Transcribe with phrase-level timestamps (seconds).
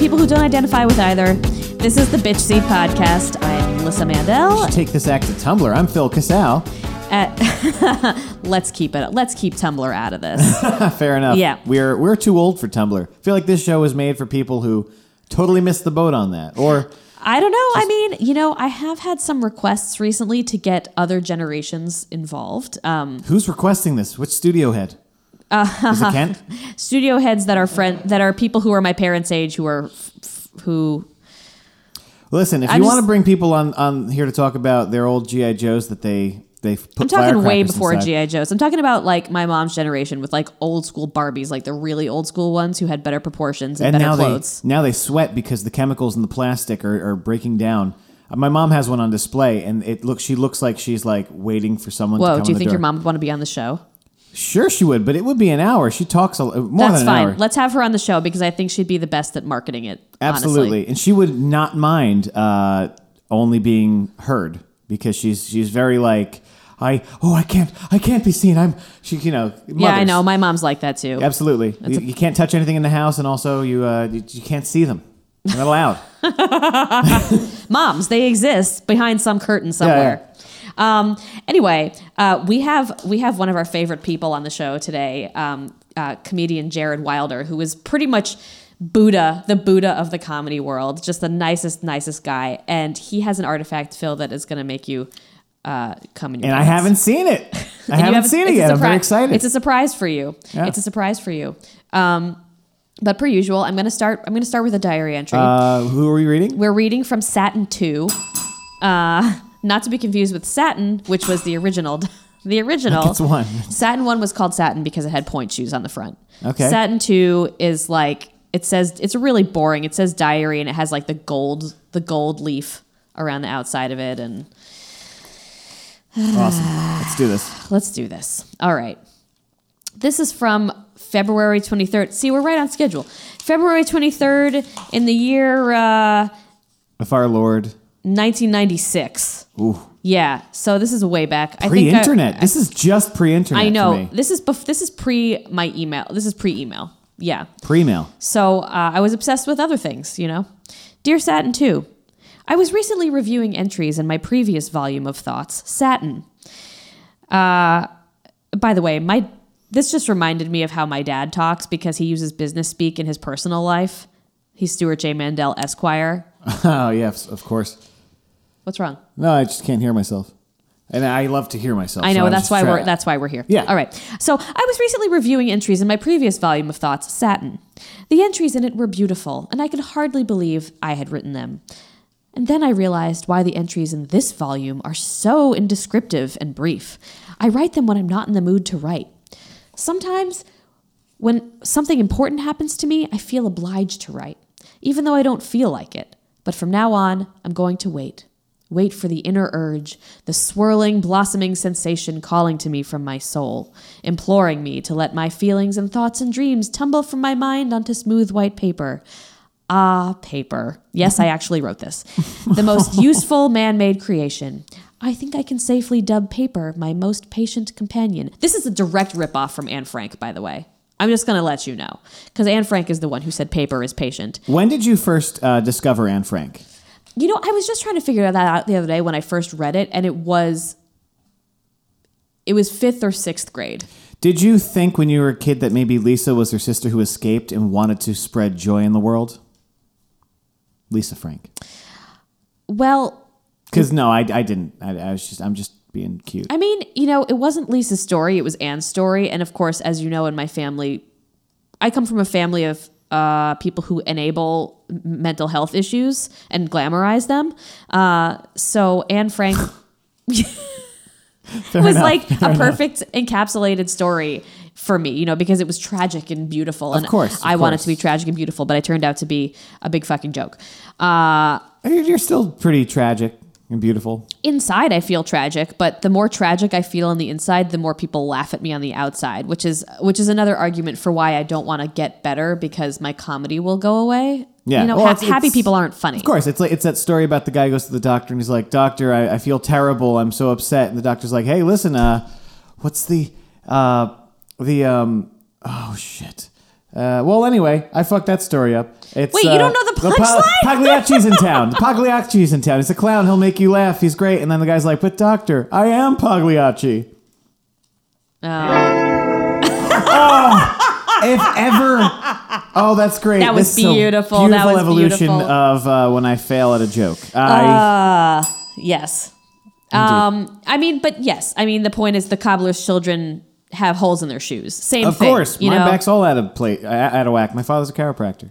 [0.00, 1.34] people who don't identify with either.
[1.34, 3.36] This is the Bitch Seed Podcast.
[3.44, 4.66] I'm Lyssa Mandel.
[4.68, 5.76] Take this act to Tumblr.
[5.76, 6.64] I'm Phil Casal.
[7.10, 7.38] At,
[8.42, 9.12] let's keep it.
[9.12, 10.58] Let's keep Tumblr out of this.
[10.98, 11.36] Fair enough.
[11.36, 11.58] Yeah.
[11.66, 13.08] We're we're too old for Tumblr.
[13.08, 14.90] I feel like this show was made for people who
[15.28, 16.56] totally missed the boat on that.
[16.56, 16.90] Or
[17.20, 17.58] I don't know.
[17.58, 22.78] I mean, you know, I have had some requests recently to get other generations involved.
[22.84, 24.18] Um, who's requesting this?
[24.18, 24.96] Which studio head?
[25.52, 26.42] Is it Kent?
[26.76, 29.84] studio heads that are friend that are people who are my parents' age who are
[29.86, 31.06] f- f- who
[32.32, 35.04] Listen, if I'm you want to bring people on, on here to talk about their
[35.06, 38.04] old GI Joes that they they put I'm talking way firecrackers before inside.
[38.06, 38.52] GI Joes.
[38.52, 42.08] I'm talking about like my mom's generation with like old school Barbies, like the really
[42.08, 44.60] old school ones who had better proportions and, and better now clothes.
[44.60, 47.94] they now they sweat because the chemicals in the plastic are, are breaking down.
[48.30, 51.26] Uh, My mom has one on display, and it looks she looks like she's like
[51.30, 52.20] waiting for someone.
[52.20, 52.74] to Whoa, come do you the think door.
[52.74, 53.80] your mom would want to be on the show?
[54.32, 55.90] Sure, she would, but it would be an hour.
[55.90, 57.28] She talks a, more That's than an fine.
[57.28, 57.34] hour.
[57.36, 59.84] Let's have her on the show because I think she'd be the best at marketing
[59.84, 60.00] it.
[60.20, 60.86] Absolutely, honestly.
[60.86, 62.88] and she would not mind uh,
[63.30, 66.42] only being heard because she's she's very like
[66.78, 68.56] I oh I can't I can't be seen.
[68.56, 70.22] I'm she you know Yeah, I know.
[70.22, 71.18] My mom's like that too.
[71.20, 74.42] Absolutely, you, you can't touch anything in the house, and also you uh, you, you
[74.42, 75.02] can't see them.
[75.44, 75.98] They're not allowed.
[77.70, 80.26] Moms, they exist behind some curtain somewhere.
[80.78, 81.16] Um,
[81.48, 85.30] anyway, uh, we have we have one of our favorite people on the show today,
[85.34, 88.36] um, uh, comedian Jared Wilder, who is pretty much
[88.80, 93.38] Buddha, the Buddha of the comedy world, just the nicest, nicest guy, and he has
[93.38, 95.08] an artifact, Phil, that is going to make you
[95.66, 97.46] uh, come in your and I haven't seen it.
[97.90, 98.70] I you haven't seen it yet.
[98.70, 99.34] I'm very excited.
[99.34, 100.34] It's a surprise for you.
[100.52, 100.66] Yeah.
[100.66, 101.56] It's a surprise for you.
[101.92, 102.42] Um,
[103.02, 104.20] but per usual, I'm going to start.
[104.26, 105.38] I'm going to start with a diary entry.
[105.38, 106.56] uh, who are we reading?
[106.56, 108.08] We're reading from Satin 2.
[108.80, 112.00] Uh, not to be confused with Satin, which was the original.
[112.42, 113.10] The original.
[113.10, 113.44] It's one.
[113.44, 116.16] Satin 1 was called Satin because it had pointe shoes on the front.
[116.42, 116.70] Okay.
[116.70, 119.84] Satin 2 is like it says it's really boring.
[119.84, 122.80] It says diary and it has like the gold the gold leaf
[123.14, 124.46] around the outside of it and
[126.16, 126.64] Awesome.
[126.64, 127.70] Let's do this.
[127.70, 128.44] let's do this.
[128.58, 128.98] All right.
[129.96, 132.12] This is from February 23rd.
[132.12, 133.02] See, we're right on schedule.
[133.02, 136.28] February 23rd in the year uh,
[136.98, 137.74] If our Lord.
[138.02, 139.46] 1996.
[139.60, 139.78] Ooh.
[140.02, 141.56] Yeah, so this is way back.
[141.58, 142.40] I think I- Pre-internet.
[142.40, 143.62] this is just pre-internet.
[143.62, 146.06] I know this is bef- this is pre my email.
[146.10, 146.90] This is pre email.
[147.18, 147.44] Yeah.
[147.62, 148.10] Pre-mail.
[148.18, 150.46] So uh, I was obsessed with other things, you know.
[151.02, 151.84] Dear Satin 2,
[152.48, 156.24] I was recently reviewing entries in my previous volume of thoughts, Satin.
[157.30, 157.86] Uh,
[158.56, 159.28] by the way, my
[159.70, 163.04] this just reminded me of how my dad talks because he uses business speak in
[163.06, 164.08] his personal life.
[164.54, 165.12] He's Stuart J.
[165.12, 166.24] Mandel Esquire.
[166.64, 167.86] Oh yes, of course.
[168.64, 168.98] What's wrong?
[169.16, 170.32] No, I just can't hear myself,
[170.90, 172.04] and I love to hear myself.
[172.04, 173.44] I know I'm that's why we're that's why we're here.
[173.48, 173.64] Yeah.
[173.64, 173.92] All right.
[174.18, 177.58] So I was recently reviewing entries in my previous volume of thoughts, Satin.
[178.08, 181.62] The entries in it were beautiful, and I could hardly believe I had written them.
[182.34, 186.98] And then I realized why the entries in this volume are so indescriptive and brief.
[187.40, 189.08] I write them when I'm not in the mood to write.
[189.74, 190.44] Sometimes
[191.16, 194.38] when something important happens to me, I feel obliged to write,
[194.80, 196.16] even though I don't feel like it.
[196.44, 198.26] But from now on, I'm going to wait.
[198.70, 203.74] Wait for the inner urge, the swirling, blossoming sensation calling to me from my soul,
[204.04, 207.92] imploring me to let my feelings and thoughts and dreams tumble from my mind onto
[207.92, 209.02] smooth white paper.
[209.68, 210.80] Ah, paper.
[210.92, 212.04] Yes, I actually wrote this.
[212.46, 214.64] The most useful man made creation.
[215.00, 218.30] I think I can safely dub paper my most patient companion.
[218.40, 220.66] This is a direct ripoff from Anne Frank, by the way.
[220.98, 222.00] I'm just going to let you know.
[222.26, 224.40] Because Anne Frank is the one who said paper is patient.
[224.46, 226.62] When did you first uh, discover Anne Frank?
[227.16, 229.20] You know, I was just trying to figure that out the other day when I
[229.20, 230.76] first read it, and it was.
[232.46, 233.84] It was fifth or sixth grade.
[234.20, 237.00] Did you think when you were a kid that maybe Lisa was her sister who
[237.00, 239.38] escaped and wanted to spread joy in the world?
[240.90, 241.50] Lisa Frank.
[242.68, 243.28] Well,
[243.66, 244.74] Because no, I, I didn't.
[244.80, 246.46] I, I was just I'm just being cute.
[246.50, 249.30] I mean, you know, it wasn't Lisa's story, it was Anne's story.
[249.30, 251.04] And of course, as you know, in my family,
[251.80, 257.26] I come from a family of uh, people who enable mental health issues and glamorize
[257.28, 257.54] them.
[257.90, 259.56] Uh, so Anne Frank
[260.28, 260.44] was
[261.74, 262.56] enough, like fair a enough.
[262.56, 264.42] perfect encapsulated story
[264.74, 266.94] for me, you know, because it was tragic and beautiful.
[266.94, 267.82] And of course, of I wanted course.
[267.82, 270.58] to be tragic and beautiful, but I turned out to be a big fucking joke.
[270.98, 273.34] Uh, You're you're still pretty tragic
[273.68, 274.26] and beautiful.
[274.42, 277.94] inside I feel tragic, but the more tragic I feel on the inside, the more
[277.94, 281.36] people laugh at me on the outside, which is which is another argument for why
[281.36, 284.46] I don't want to get better because my comedy will go away.
[284.66, 284.82] Yeah.
[284.82, 286.18] You know, Well, ha- it's- happy it's- people aren't funny.
[286.18, 288.40] Of course, it's like it's that story about the guy goes to the doctor and
[288.40, 290.18] he's like, "Doctor, I, I feel terrible.
[290.18, 292.28] I'm so upset." And the doctor's like, "Hey, listen, uh,
[292.78, 293.32] what's the
[293.66, 294.14] uh,
[294.58, 295.30] the um,
[295.64, 296.50] oh shit,
[296.94, 298.88] Uh, well, anyway, I fucked that story up.
[299.16, 300.42] It's, Wait, you uh, don't know the Pa- punchline?
[300.64, 301.72] Pagliacci's in town.
[301.78, 302.78] Pagliacci's in town.
[302.78, 303.26] He's a clown.
[303.26, 304.00] He'll make you laugh.
[304.00, 304.42] He's great.
[304.42, 307.06] And then the guy's like, "But doctor, I am Pagliacci."
[311.22, 311.98] If ever.
[312.74, 313.40] Oh, that's great.
[313.40, 314.38] That was This is a beautiful.
[314.48, 315.50] That Beautiful was evolution beautiful.
[315.50, 317.18] of uh, when I fail at a joke.
[317.34, 318.42] I,
[318.76, 319.32] Yes.
[319.92, 324.22] Um, I mean, but yes, I mean the point is the cobbler's children have holes
[324.22, 324.74] in their shoes.
[324.74, 325.28] Same of thing.
[325.28, 325.84] course, you my know?
[325.84, 327.54] back's all out of plate, out of whack.
[327.54, 328.50] My father's a chiropractor.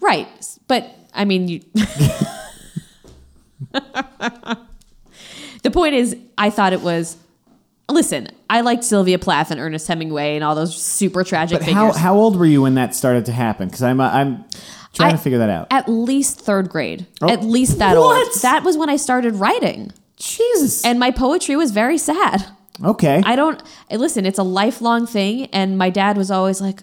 [0.00, 0.26] right.
[0.66, 1.60] But I mean, you.
[5.62, 7.16] the point is, I thought it was.
[7.90, 11.76] Listen, I liked Sylvia Plath and Ernest Hemingway and all those super tragic But figures.
[11.76, 13.68] how how old were you when that started to happen?
[13.68, 14.44] Because I'm uh, I'm
[14.92, 15.66] trying I- to figure that out.
[15.70, 17.06] At least third grade.
[17.20, 17.28] Oh.
[17.30, 18.26] At least that What?
[18.26, 18.42] old.
[18.42, 20.84] That was when I started writing, Jesus.
[20.84, 22.44] and my poetry was very sad.
[22.84, 23.22] okay.
[23.24, 24.26] I don't listen.
[24.26, 26.82] It's a lifelong thing, and my dad was always like,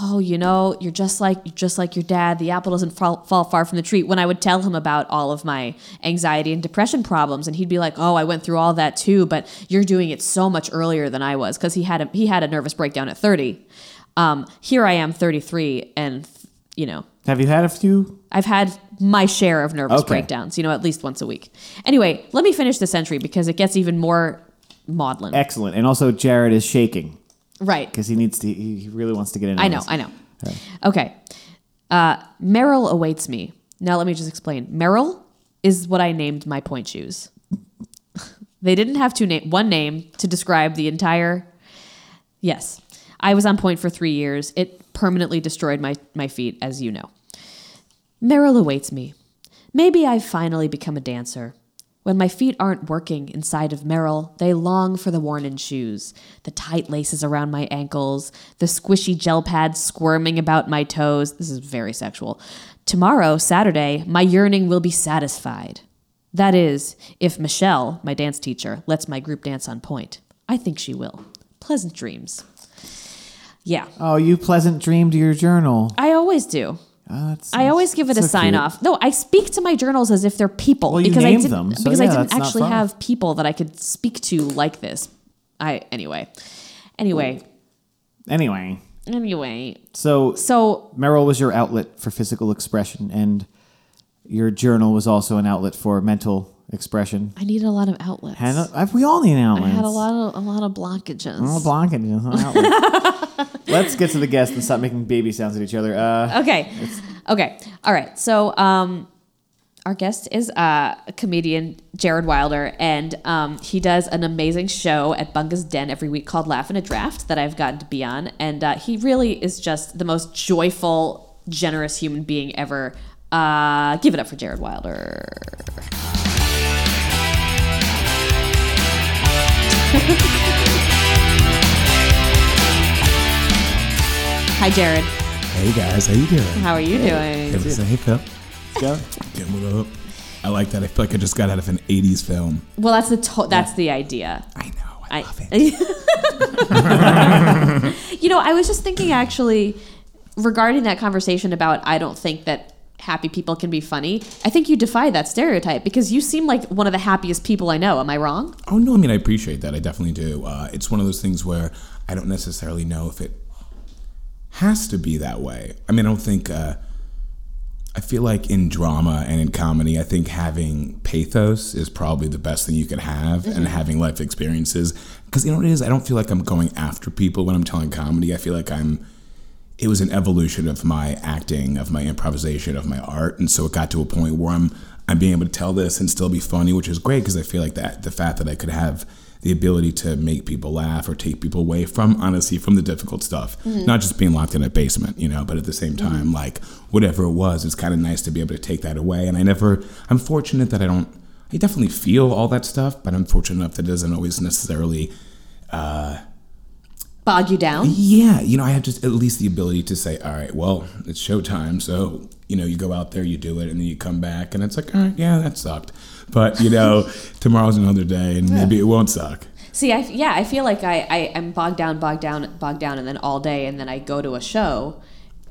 [0.00, 2.38] "Oh, you know, you're just like you're just like your dad.
[2.38, 5.08] The apple doesn't fall, fall far from the tree." When I would tell him about
[5.10, 8.58] all of my anxiety and depression problems, and he'd be like, "Oh, I went through
[8.58, 11.82] all that too, but you're doing it so much earlier than I was," because he
[11.84, 13.58] had a he had a nervous breakdown at 30.
[14.16, 16.26] Um, here I am, 33, and
[16.76, 18.18] you know, Have you had a few?
[18.30, 20.08] I've had my share of nervous Okay.
[20.08, 20.56] breakdowns.
[20.58, 21.50] You know, at least once a week.
[21.84, 24.40] Anyway, let me finish this entry because it gets even more
[24.86, 25.34] maudlin.
[25.34, 25.74] Excellent.
[25.76, 27.16] And also, Jared is shaking
[27.60, 27.90] right.
[27.90, 28.52] because he needs to.
[28.52, 29.58] He really wants to get in.
[29.58, 29.82] I know.
[29.86, 30.10] I know.
[30.84, 31.14] Okay.
[31.90, 33.52] Uh, Merrill awaits me.
[33.80, 34.66] Now let me just explain.
[34.70, 35.24] Merrill
[35.62, 37.30] is what I named my pointe shoes.
[38.62, 41.46] they didn't have two name one name to describe the entire
[42.40, 42.80] Yes.
[43.18, 44.52] I was on pointe for 3 years.
[44.56, 47.10] It permanently destroyed my my feet as you know.
[48.20, 49.14] Merrill awaits me.
[49.72, 51.54] Maybe I've finally become a dancer.
[52.06, 56.14] When my feet aren't working inside of Merrill, they long for the worn in shoes,
[56.44, 61.32] the tight laces around my ankles, the squishy gel pads squirming about my toes.
[61.36, 62.40] This is very sexual.
[62.84, 65.80] Tomorrow, Saturday, my yearning will be satisfied.
[66.32, 70.20] That is, if Michelle, my dance teacher, lets my group dance on pointe.
[70.48, 71.24] I think she will.
[71.58, 72.44] Pleasant dreams.
[73.64, 75.92] Yeah, Oh, you pleasant dreamed your journal.
[75.98, 76.78] I always do.
[77.08, 78.62] Oh, I always give it a so sign cute.
[78.62, 78.82] off.
[78.82, 81.74] No, I speak to my journals as if they're people Well, because I didn't them,
[81.74, 85.08] so because yeah, I didn't actually have people that I could speak to like this.
[85.60, 86.28] I anyway.
[86.98, 87.42] Anyway,
[88.28, 89.76] Anyway, anyway.
[89.94, 93.46] so So Merrill was your outlet for physical expression, and
[94.24, 97.32] your journal was also an outlet for mental expression.
[97.36, 98.40] I need a lot of outlets.
[98.40, 99.66] And uh, we all need outlets.
[99.66, 101.38] I had a lot of a lot of blockages.
[101.40, 102.24] Oh, blockages,
[103.38, 103.68] outlets.
[103.68, 105.94] Let's get to the guest and stop making baby sounds at each other.
[105.96, 106.72] Uh, Okay.
[107.28, 107.58] Okay.
[107.84, 108.18] All right.
[108.18, 109.08] So um
[109.84, 115.14] our guest is uh, a comedian, Jared Wilder, and um, he does an amazing show
[115.14, 118.02] at Bunga's Den every week called Laugh in a Draft that I've gotten to be
[118.02, 118.32] on.
[118.40, 122.94] And uh, he really is just the most joyful, generous human being ever.
[123.30, 125.24] Uh, give it up for Jared Wilder.
[134.58, 135.04] Hi, Jared.
[135.04, 136.42] Hey guys, how you doing?
[136.60, 137.08] How are you doing?
[137.08, 138.16] Hey, listen, hey Phil.
[138.16, 138.98] let's go.
[139.34, 139.86] Damn, what up?
[140.42, 140.82] I like that.
[140.82, 142.62] I feel like I just got out of an '80s film.
[142.76, 144.44] Well, that's the to- that's the idea.
[144.56, 145.04] I know.
[145.08, 145.40] I, I, love
[148.02, 148.20] it.
[148.22, 149.76] you know, I was just thinking actually
[150.36, 154.16] regarding that conversation about I don't think that happy people can be funny.
[154.44, 157.70] I think you defy that stereotype because you seem like one of the happiest people
[157.70, 158.00] I know.
[158.00, 158.54] Am I wrong?
[158.68, 159.74] Oh no, I mean I appreciate that.
[159.74, 160.44] I definitely do.
[160.44, 161.70] Uh, it's one of those things where
[162.08, 163.32] I don't necessarily know if it
[164.56, 165.74] has to be that way.
[165.88, 166.50] I mean, I don't think.
[166.50, 166.76] Uh,
[167.94, 172.38] I feel like in drama and in comedy, I think having pathos is probably the
[172.38, 174.92] best thing you could have, and having life experiences.
[175.24, 177.56] Because you know what it is, I don't feel like I'm going after people when
[177.56, 178.34] I'm telling comedy.
[178.34, 179.06] I feel like I'm.
[179.78, 183.66] It was an evolution of my acting, of my improvisation, of my art, and so
[183.66, 184.74] it got to a point where I'm
[185.08, 187.42] I'm being able to tell this and still be funny, which is great because I
[187.42, 189.06] feel like that the fact that I could have
[189.42, 193.22] the ability to make people laugh or take people away from honestly from the difficult
[193.22, 193.56] stuff.
[193.62, 193.86] Mm-hmm.
[193.86, 196.08] Not just being locked in a basement you know but at the same mm-hmm.
[196.08, 198.96] time like whatever it was it's kind of nice to be able to take that
[198.96, 199.28] away.
[199.28, 201.08] And i never i'm fortunate that i don't
[201.52, 205.12] i definitely feel all that stuff but i'm fortunate enough that it doesn't always necessarily
[205.70, 206.18] uh,
[207.26, 207.88] Bog you down?
[207.90, 210.86] yeah, you know, I have just at least the ability to say, all right, well,
[211.06, 211.82] it's showtime.
[211.82, 214.54] So, you know, you go out there, you do it, and then you come back,
[214.54, 215.90] and it's like, all right, yeah, that sucked.
[216.30, 219.44] But, you know, tomorrow's another day, and maybe it won't suck.
[219.72, 222.96] See, I, yeah, I feel like I, I am bogged down, bogged down, bogged down,
[222.98, 225.02] and then all day, and then I go to a show.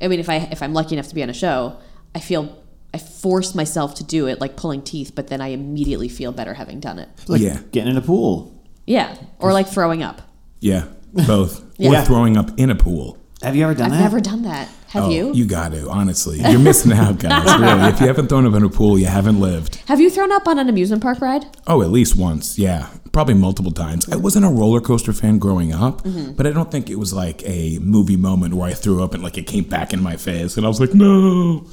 [0.01, 1.77] I mean, if I if I'm lucky enough to be on a show,
[2.15, 2.57] I feel
[2.93, 6.53] I force myself to do it, like pulling teeth, but then I immediately feel better
[6.53, 7.09] having done it.
[7.27, 7.59] Like Yeah.
[7.71, 8.63] getting in a pool.
[8.87, 10.21] Yeah, or like throwing up.
[10.59, 10.85] Yeah,
[11.27, 11.63] both.
[11.77, 12.01] Yeah.
[12.03, 13.17] Or throwing up in a pool.
[13.43, 13.99] Have you ever done I've that?
[13.99, 14.69] never done that.
[14.91, 15.33] Have Oh, you?
[15.33, 16.39] You got to, honestly.
[16.39, 17.43] You're missing out, guys.
[17.59, 17.89] Really.
[17.89, 19.75] If you haven't thrown up in a pool, you haven't lived.
[19.89, 21.45] Have you thrown up on an amusement park ride?
[21.67, 22.57] Oh, at least once.
[22.57, 22.87] Yeah.
[23.11, 24.07] Probably multiple times.
[24.09, 26.31] I wasn't a roller coaster fan growing up, Mm-hmm.
[26.37, 29.21] but I don't think it was like a movie moment where I threw up and
[29.21, 31.65] like it came back in my face and I was like, no.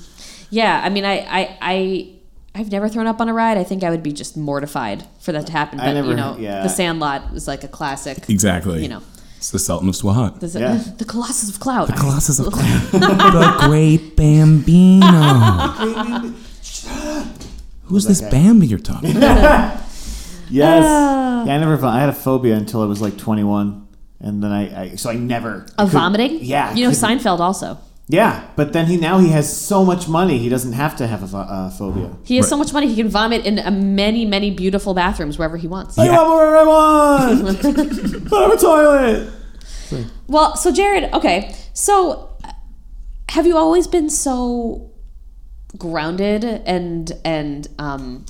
[0.50, 2.12] Yeah, I mean, I, I, I,
[2.56, 3.56] I've never thrown up on a ride.
[3.56, 5.78] I think I would be just mortified for that to happen.
[5.78, 6.64] I But never- you know, yeah.
[6.64, 8.28] The Sandlot was like a classic.
[8.28, 8.82] Exactly.
[8.82, 9.02] You know,
[9.42, 10.38] It's the Sultan of Swat.
[10.38, 10.76] the, Yeah.
[10.98, 11.88] the Colossus of Clout.
[11.88, 12.92] The Colossus of Clout.
[12.92, 15.10] the Great Bambino.
[17.86, 19.80] Who's this Bambi you're talking about?
[20.48, 20.84] Yes.
[20.86, 21.44] Ah.
[21.44, 21.84] yeah, I never.
[21.84, 23.88] I had a phobia until I was like 21,
[24.20, 24.82] and then I.
[24.82, 25.66] I so I never.
[25.76, 26.38] of could- vomiting.
[26.44, 26.72] Yeah.
[26.74, 27.78] You know Seinfeld also.
[28.08, 31.22] Yeah, but then he now he has so much money he doesn't have to have
[31.22, 32.10] a pho- uh, phobia.
[32.24, 32.50] He has Right.
[32.50, 33.54] so much money he can vomit in
[33.94, 35.96] many, many beautiful bathrooms wherever he wants.
[35.98, 36.16] I Yeah.
[36.22, 37.62] want whatever I want.
[38.30, 39.32] but I have a toilet.
[40.26, 42.30] Well, so Jared, okay, so
[43.30, 44.90] have you always been so
[45.78, 48.24] grounded and and um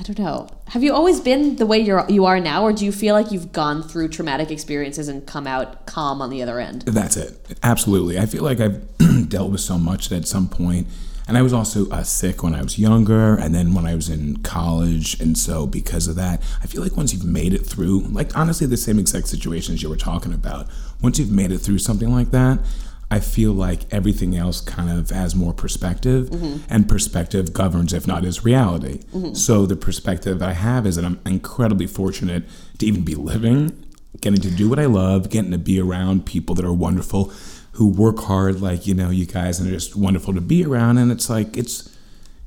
[0.00, 0.48] I don't know.
[0.68, 3.30] Have you always been the way you're you are now or do you feel like
[3.30, 6.82] you've gone through traumatic experiences and come out calm on the other end?
[6.82, 7.36] That's it.
[7.62, 8.18] Absolutely.
[8.18, 8.82] I feel like I've
[9.28, 10.86] dealt with so much that at some point,
[11.28, 14.08] and I was also uh, sick when I was younger, and then when I was
[14.08, 18.00] in college, and so because of that, I feel like once you've made it through,
[18.08, 20.66] like honestly, the same exact situations you were talking about,
[21.02, 22.58] once you've made it through something like that.
[23.10, 26.58] I feel like everything else kind of has more perspective, mm-hmm.
[26.68, 28.98] and perspective governs, if not is reality.
[29.12, 29.34] Mm-hmm.
[29.34, 32.44] So, the perspective I have is that I'm incredibly fortunate
[32.78, 33.86] to even be living
[34.20, 37.32] getting to do what I love, getting to be around people that are wonderful,
[37.72, 40.98] who work hard, like you know, you guys, and are just wonderful to be around.
[40.98, 41.94] And it's like it's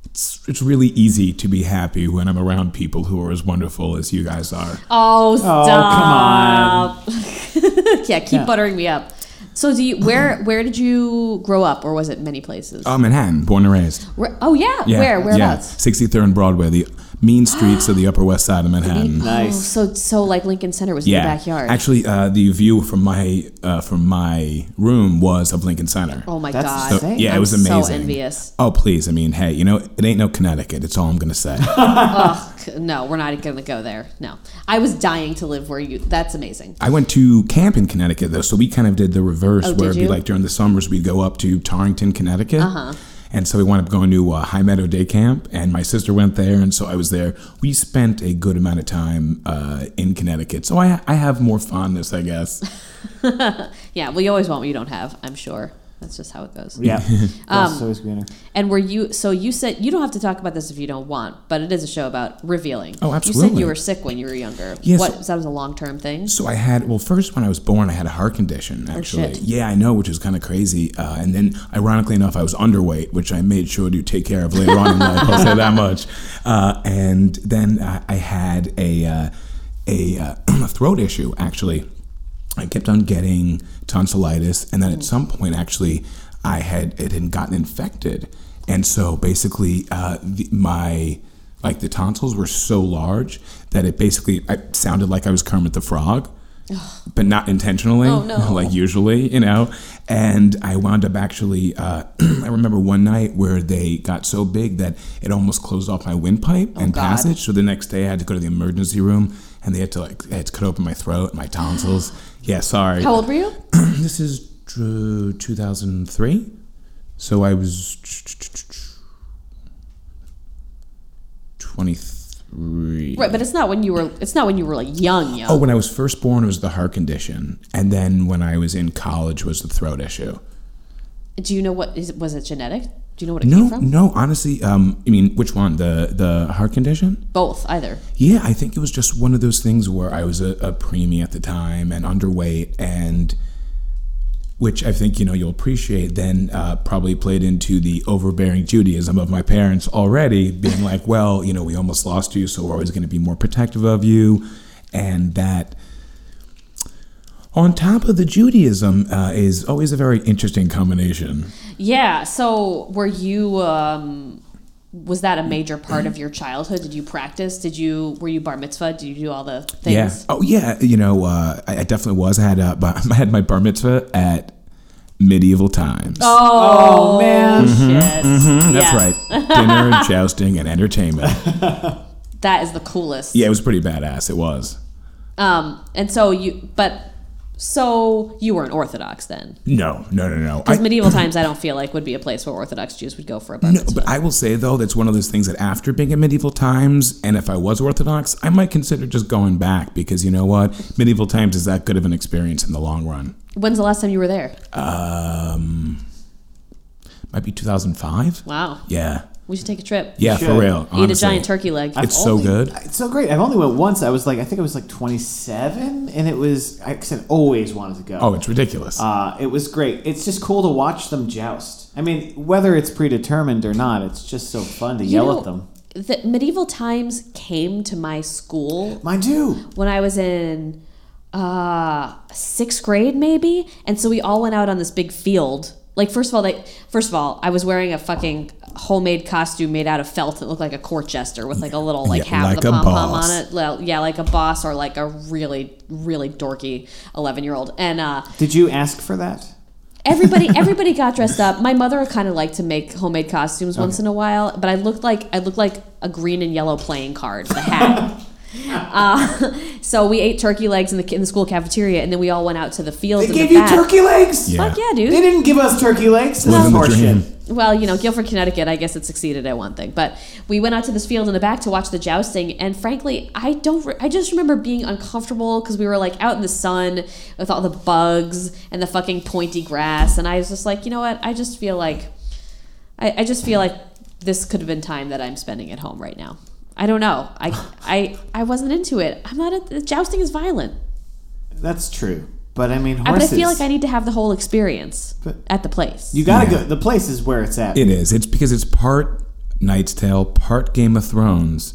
[0.04, 3.96] it's it's really easy to be happy when I'm around people who are as wonderful
[3.96, 4.78] as you guys are.
[4.90, 8.08] Oh, oh come stop.
[8.08, 8.46] yeah, keep Yeah.
[8.46, 9.12] buttering me up.
[9.54, 12.82] So do you where where did you grow up or was it many places?
[12.86, 14.04] Oh, Manhattan, born and raised.
[14.16, 15.74] Where, oh yeah, Yeah, where yeah, whereabouts?
[15.76, 16.88] 63rd and Broadway, the
[17.24, 19.20] mean streets of the Upper West Side of Manhattan.
[19.22, 19.64] Oh, Nice.
[19.66, 21.70] so so like Lincoln Center was in Yeah, your backyard.
[21.70, 26.22] actually, uh, the view from my uh, from my room was of Lincoln Center.
[26.28, 27.00] oh my That's god.
[27.00, 28.00] so- yeah, it I'm was so amazing.
[28.02, 28.54] envious.
[28.58, 30.84] Oh please, I mean, hey, you know, it ain't no Connecticut.
[30.84, 31.56] It's all I'm gonna say.
[31.76, 34.06] Ugh, no, we're not going to go there.
[34.20, 35.98] No, I was dying to live where you.
[35.98, 36.76] That's amazing.
[36.80, 39.74] I went to camp in Connecticut though, so we kind of did the reverse, Oh,
[39.74, 42.60] where did it'd be like during the summers we'd go up to Torrington, Connecticut.
[42.62, 42.92] Uh-huh.
[43.34, 46.14] And so we wound up going to uh, High Meadow Day Camp, and my sister
[46.14, 47.34] went there, and so I was there.
[47.60, 51.58] We spent a good amount of time uh, in Connecticut, so I I have more
[51.58, 52.62] fondness, I guess.
[53.94, 55.16] Yeah, well, you always want what you don't have.
[55.22, 55.72] I'm sure.
[56.00, 56.78] That's just how it goes.
[56.80, 57.00] Yeah.
[57.46, 58.24] Um, That's always greener.
[58.54, 59.12] And were you?
[59.12, 61.60] So you said you don't have to talk about this if you don't want, but
[61.60, 62.96] it is a show about revealing.
[63.02, 63.42] Oh, absolutely.
[63.42, 64.76] You said you were sick when you were younger.
[64.82, 64.98] Yes.
[65.00, 65.26] What?
[65.26, 66.26] That was a long term thing.
[66.28, 68.88] So I had well, first when I was born, I had a heart condition.
[68.90, 69.42] Actually, Oh, shit.
[69.42, 70.94] yeah, I know, which is kind of crazy.
[70.96, 74.44] Uh, and then, ironically enough, I was underweight, which I made sure to take care
[74.44, 75.20] of later on in life.
[75.28, 76.06] I'll say that much.
[76.46, 79.30] Uh, and then I, I had a uh,
[79.86, 81.32] a, uh, a throat issue.
[81.38, 81.88] Actually,
[82.56, 86.04] I kept on getting tonsillitis, and then at some point, actually,
[86.44, 88.28] I had it had gotten infected,
[88.68, 91.18] and so basically, uh, the, my
[91.62, 95.72] like the tonsils were so large that it basically I sounded like I was Kermit
[95.72, 96.28] the Frog,
[97.14, 98.36] but not intentionally, Oh, no.
[98.52, 99.72] like usually, you know.
[100.08, 104.76] And I wound up actually, uh, I remember one night where they got so big
[104.78, 107.00] that it almost closed off my windpipe and God.
[107.00, 107.40] passage.
[107.40, 109.34] So the next day I had to go to the emergency room,
[109.64, 112.12] and they had to like they had to cut open my throat, and my tonsils.
[112.44, 113.02] Yeah, sorry.
[113.02, 113.50] How old were you?
[113.72, 116.52] this is uh, 2003.
[117.16, 117.96] So I was
[121.58, 123.16] 23.
[123.16, 124.10] Right, but it's not when you were.
[124.20, 125.50] It's not when you were like young, young.
[125.50, 128.58] Oh, when I was first born, it was the heart condition, and then when I
[128.58, 130.38] was in college, was the throat issue.
[131.36, 132.12] Do you know what is?
[132.12, 132.82] Was it genetic?
[133.16, 133.90] Do you know what it came No, from?
[133.90, 135.76] no, honestly, um, I mean, which one?
[135.76, 137.28] The the heart condition?
[137.32, 137.98] Both, either.
[138.16, 140.72] Yeah, I think it was just one of those things where I was a, a
[140.72, 143.34] preemie at the time and underweight, and
[144.58, 146.16] which I think you know you'll appreciate.
[146.16, 151.44] Then uh, probably played into the overbearing Judaism of my parents already, being like, "Well,
[151.44, 154.02] you know, we almost lost you, so we're always going to be more protective of
[154.02, 154.44] you,"
[154.92, 155.76] and that.
[157.56, 161.52] On top of the Judaism uh, is always a very interesting combination.
[161.78, 162.24] Yeah.
[162.24, 163.58] So, were you?
[163.60, 164.40] Um,
[164.92, 166.80] was that a major part of your childhood?
[166.82, 167.58] Did you practice?
[167.58, 168.16] Did you?
[168.20, 168.92] Were you bar mitzvah?
[168.92, 169.94] Did you do all the things?
[169.94, 170.26] Yeah.
[170.28, 170.78] Oh yeah.
[170.80, 172.38] You know, uh, I, I definitely was.
[172.38, 172.76] I had uh,
[173.10, 174.52] I had my bar mitzvah at
[175.20, 176.18] medieval times.
[176.20, 177.66] Oh, man.
[177.66, 178.24] shit.
[178.24, 178.96] Mhm, that's Yeah.
[178.96, 179.48] right.
[179.48, 181.32] Dinner, and jousting, and entertainment.
[182.40, 183.34] That is the coolest.
[183.34, 184.28] Yeah, it was pretty badass.
[184.28, 184.78] It was.
[185.38, 187.00] Um, and so you, but
[187.56, 189.58] So you weren't Orthodox then?
[189.64, 190.58] No, no, no, no.
[190.58, 193.26] Because medieval times, I don't feel like would be a place where Orthodox Jews would
[193.26, 194.00] go for a bar No, mitzvah.
[194.00, 196.50] but I will say though that's one of those things that after being in medieval
[196.50, 200.44] times, and if I was Orthodox, I might consider just going back because you know
[200.44, 203.36] what, medieval times is that good of an experience in the long run.
[203.54, 204.56] When's the last time you were there?
[204.72, 206.04] Um,
[207.32, 208.44] might be 2005.
[208.46, 208.80] Wow.
[208.88, 210.14] Yeah, We should take a trip.
[210.16, 210.46] yeah, should.
[210.48, 210.88] for real.
[210.96, 211.92] Eat a giant turkey leg.
[211.96, 212.68] It's so good.
[212.68, 213.30] It's so great.
[213.30, 214.02] I've only went once.
[214.02, 216.80] I was like, I think I was like 27, and it was.
[216.80, 218.18] I said always wanted to go.
[218.20, 218.98] Oh, it's ridiculous.
[219.00, 220.06] Uh, it was great.
[220.06, 221.92] It's just cool to watch them joust.
[221.96, 225.38] I mean, whether it's predetermined or not, it's just so fun to You yell know,
[225.38, 225.68] at them.
[225.94, 229.54] The medieval times came to my school Mine too.
[229.76, 230.82] when I was in
[231.32, 233.68] uh, sixth grade, maybe.
[233.86, 235.74] And so we all went out on this big field.
[235.96, 239.72] Like first of all, they first of all, I was wearing a fucking homemade costume
[239.72, 242.24] made out of felt that looked like a court jester with like a little like
[242.24, 243.52] Yeah, hat like with a a pom pom on it.
[243.52, 247.74] Well, yeah, like a boss or like a really really dorky eleven year old.
[247.78, 249.54] And uh, Did you ask for that?
[250.04, 251.60] everybody everybody got dressed up.
[251.60, 254.74] My mother kind of liked to make homemade costumes once in a while, but I
[254.74, 258.22] looked like I looked like a green and yellow playing card, the hat.
[258.68, 262.30] uh, so we ate turkey legs in the in the school cafeteria, and then we
[262.30, 263.28] all went out to the fields.
[263.28, 263.70] They gave the you back.
[263.70, 264.50] turkey legs.
[264.50, 264.68] Yeah.
[264.68, 265.12] Fuck yeah, dude.
[265.12, 266.44] They didn't give us turkey legs.
[266.44, 269.90] This Living Well, you know, Guilford, Connecticut, I guess it succeeded at one thing.
[269.90, 272.74] But we went out to this field in the back to watch the jousting, and
[272.74, 273.86] frankly, I don't.
[274.00, 277.04] I just remember being uncomfortable because we were like out in the sun
[277.38, 280.90] with all the bugs and the fucking pointy grass, and I was just like, you
[280.90, 281.18] know what?
[281.22, 282.06] I just feel like,
[282.98, 283.74] I, I just feel like
[284.20, 286.38] this could have been time that I'm spending at home right now.
[286.76, 287.28] I don't know.
[287.38, 287.50] I
[287.82, 289.20] I I wasn't into it.
[289.24, 289.70] I'm not.
[289.70, 290.74] A, jousting is violent,
[291.52, 292.26] That's true.
[292.54, 295.14] But I mean, I- but I feel like I need to have the whole experience
[295.24, 296.10] But- at the place.
[296.12, 296.58] You gotta Yeah.
[296.62, 296.64] go.
[296.68, 297.76] The place is where it's at.
[297.76, 298.12] It is.
[298.12, 299.26] It's because it's part
[299.60, 301.74] Knight's Tale, part Game of Thrones.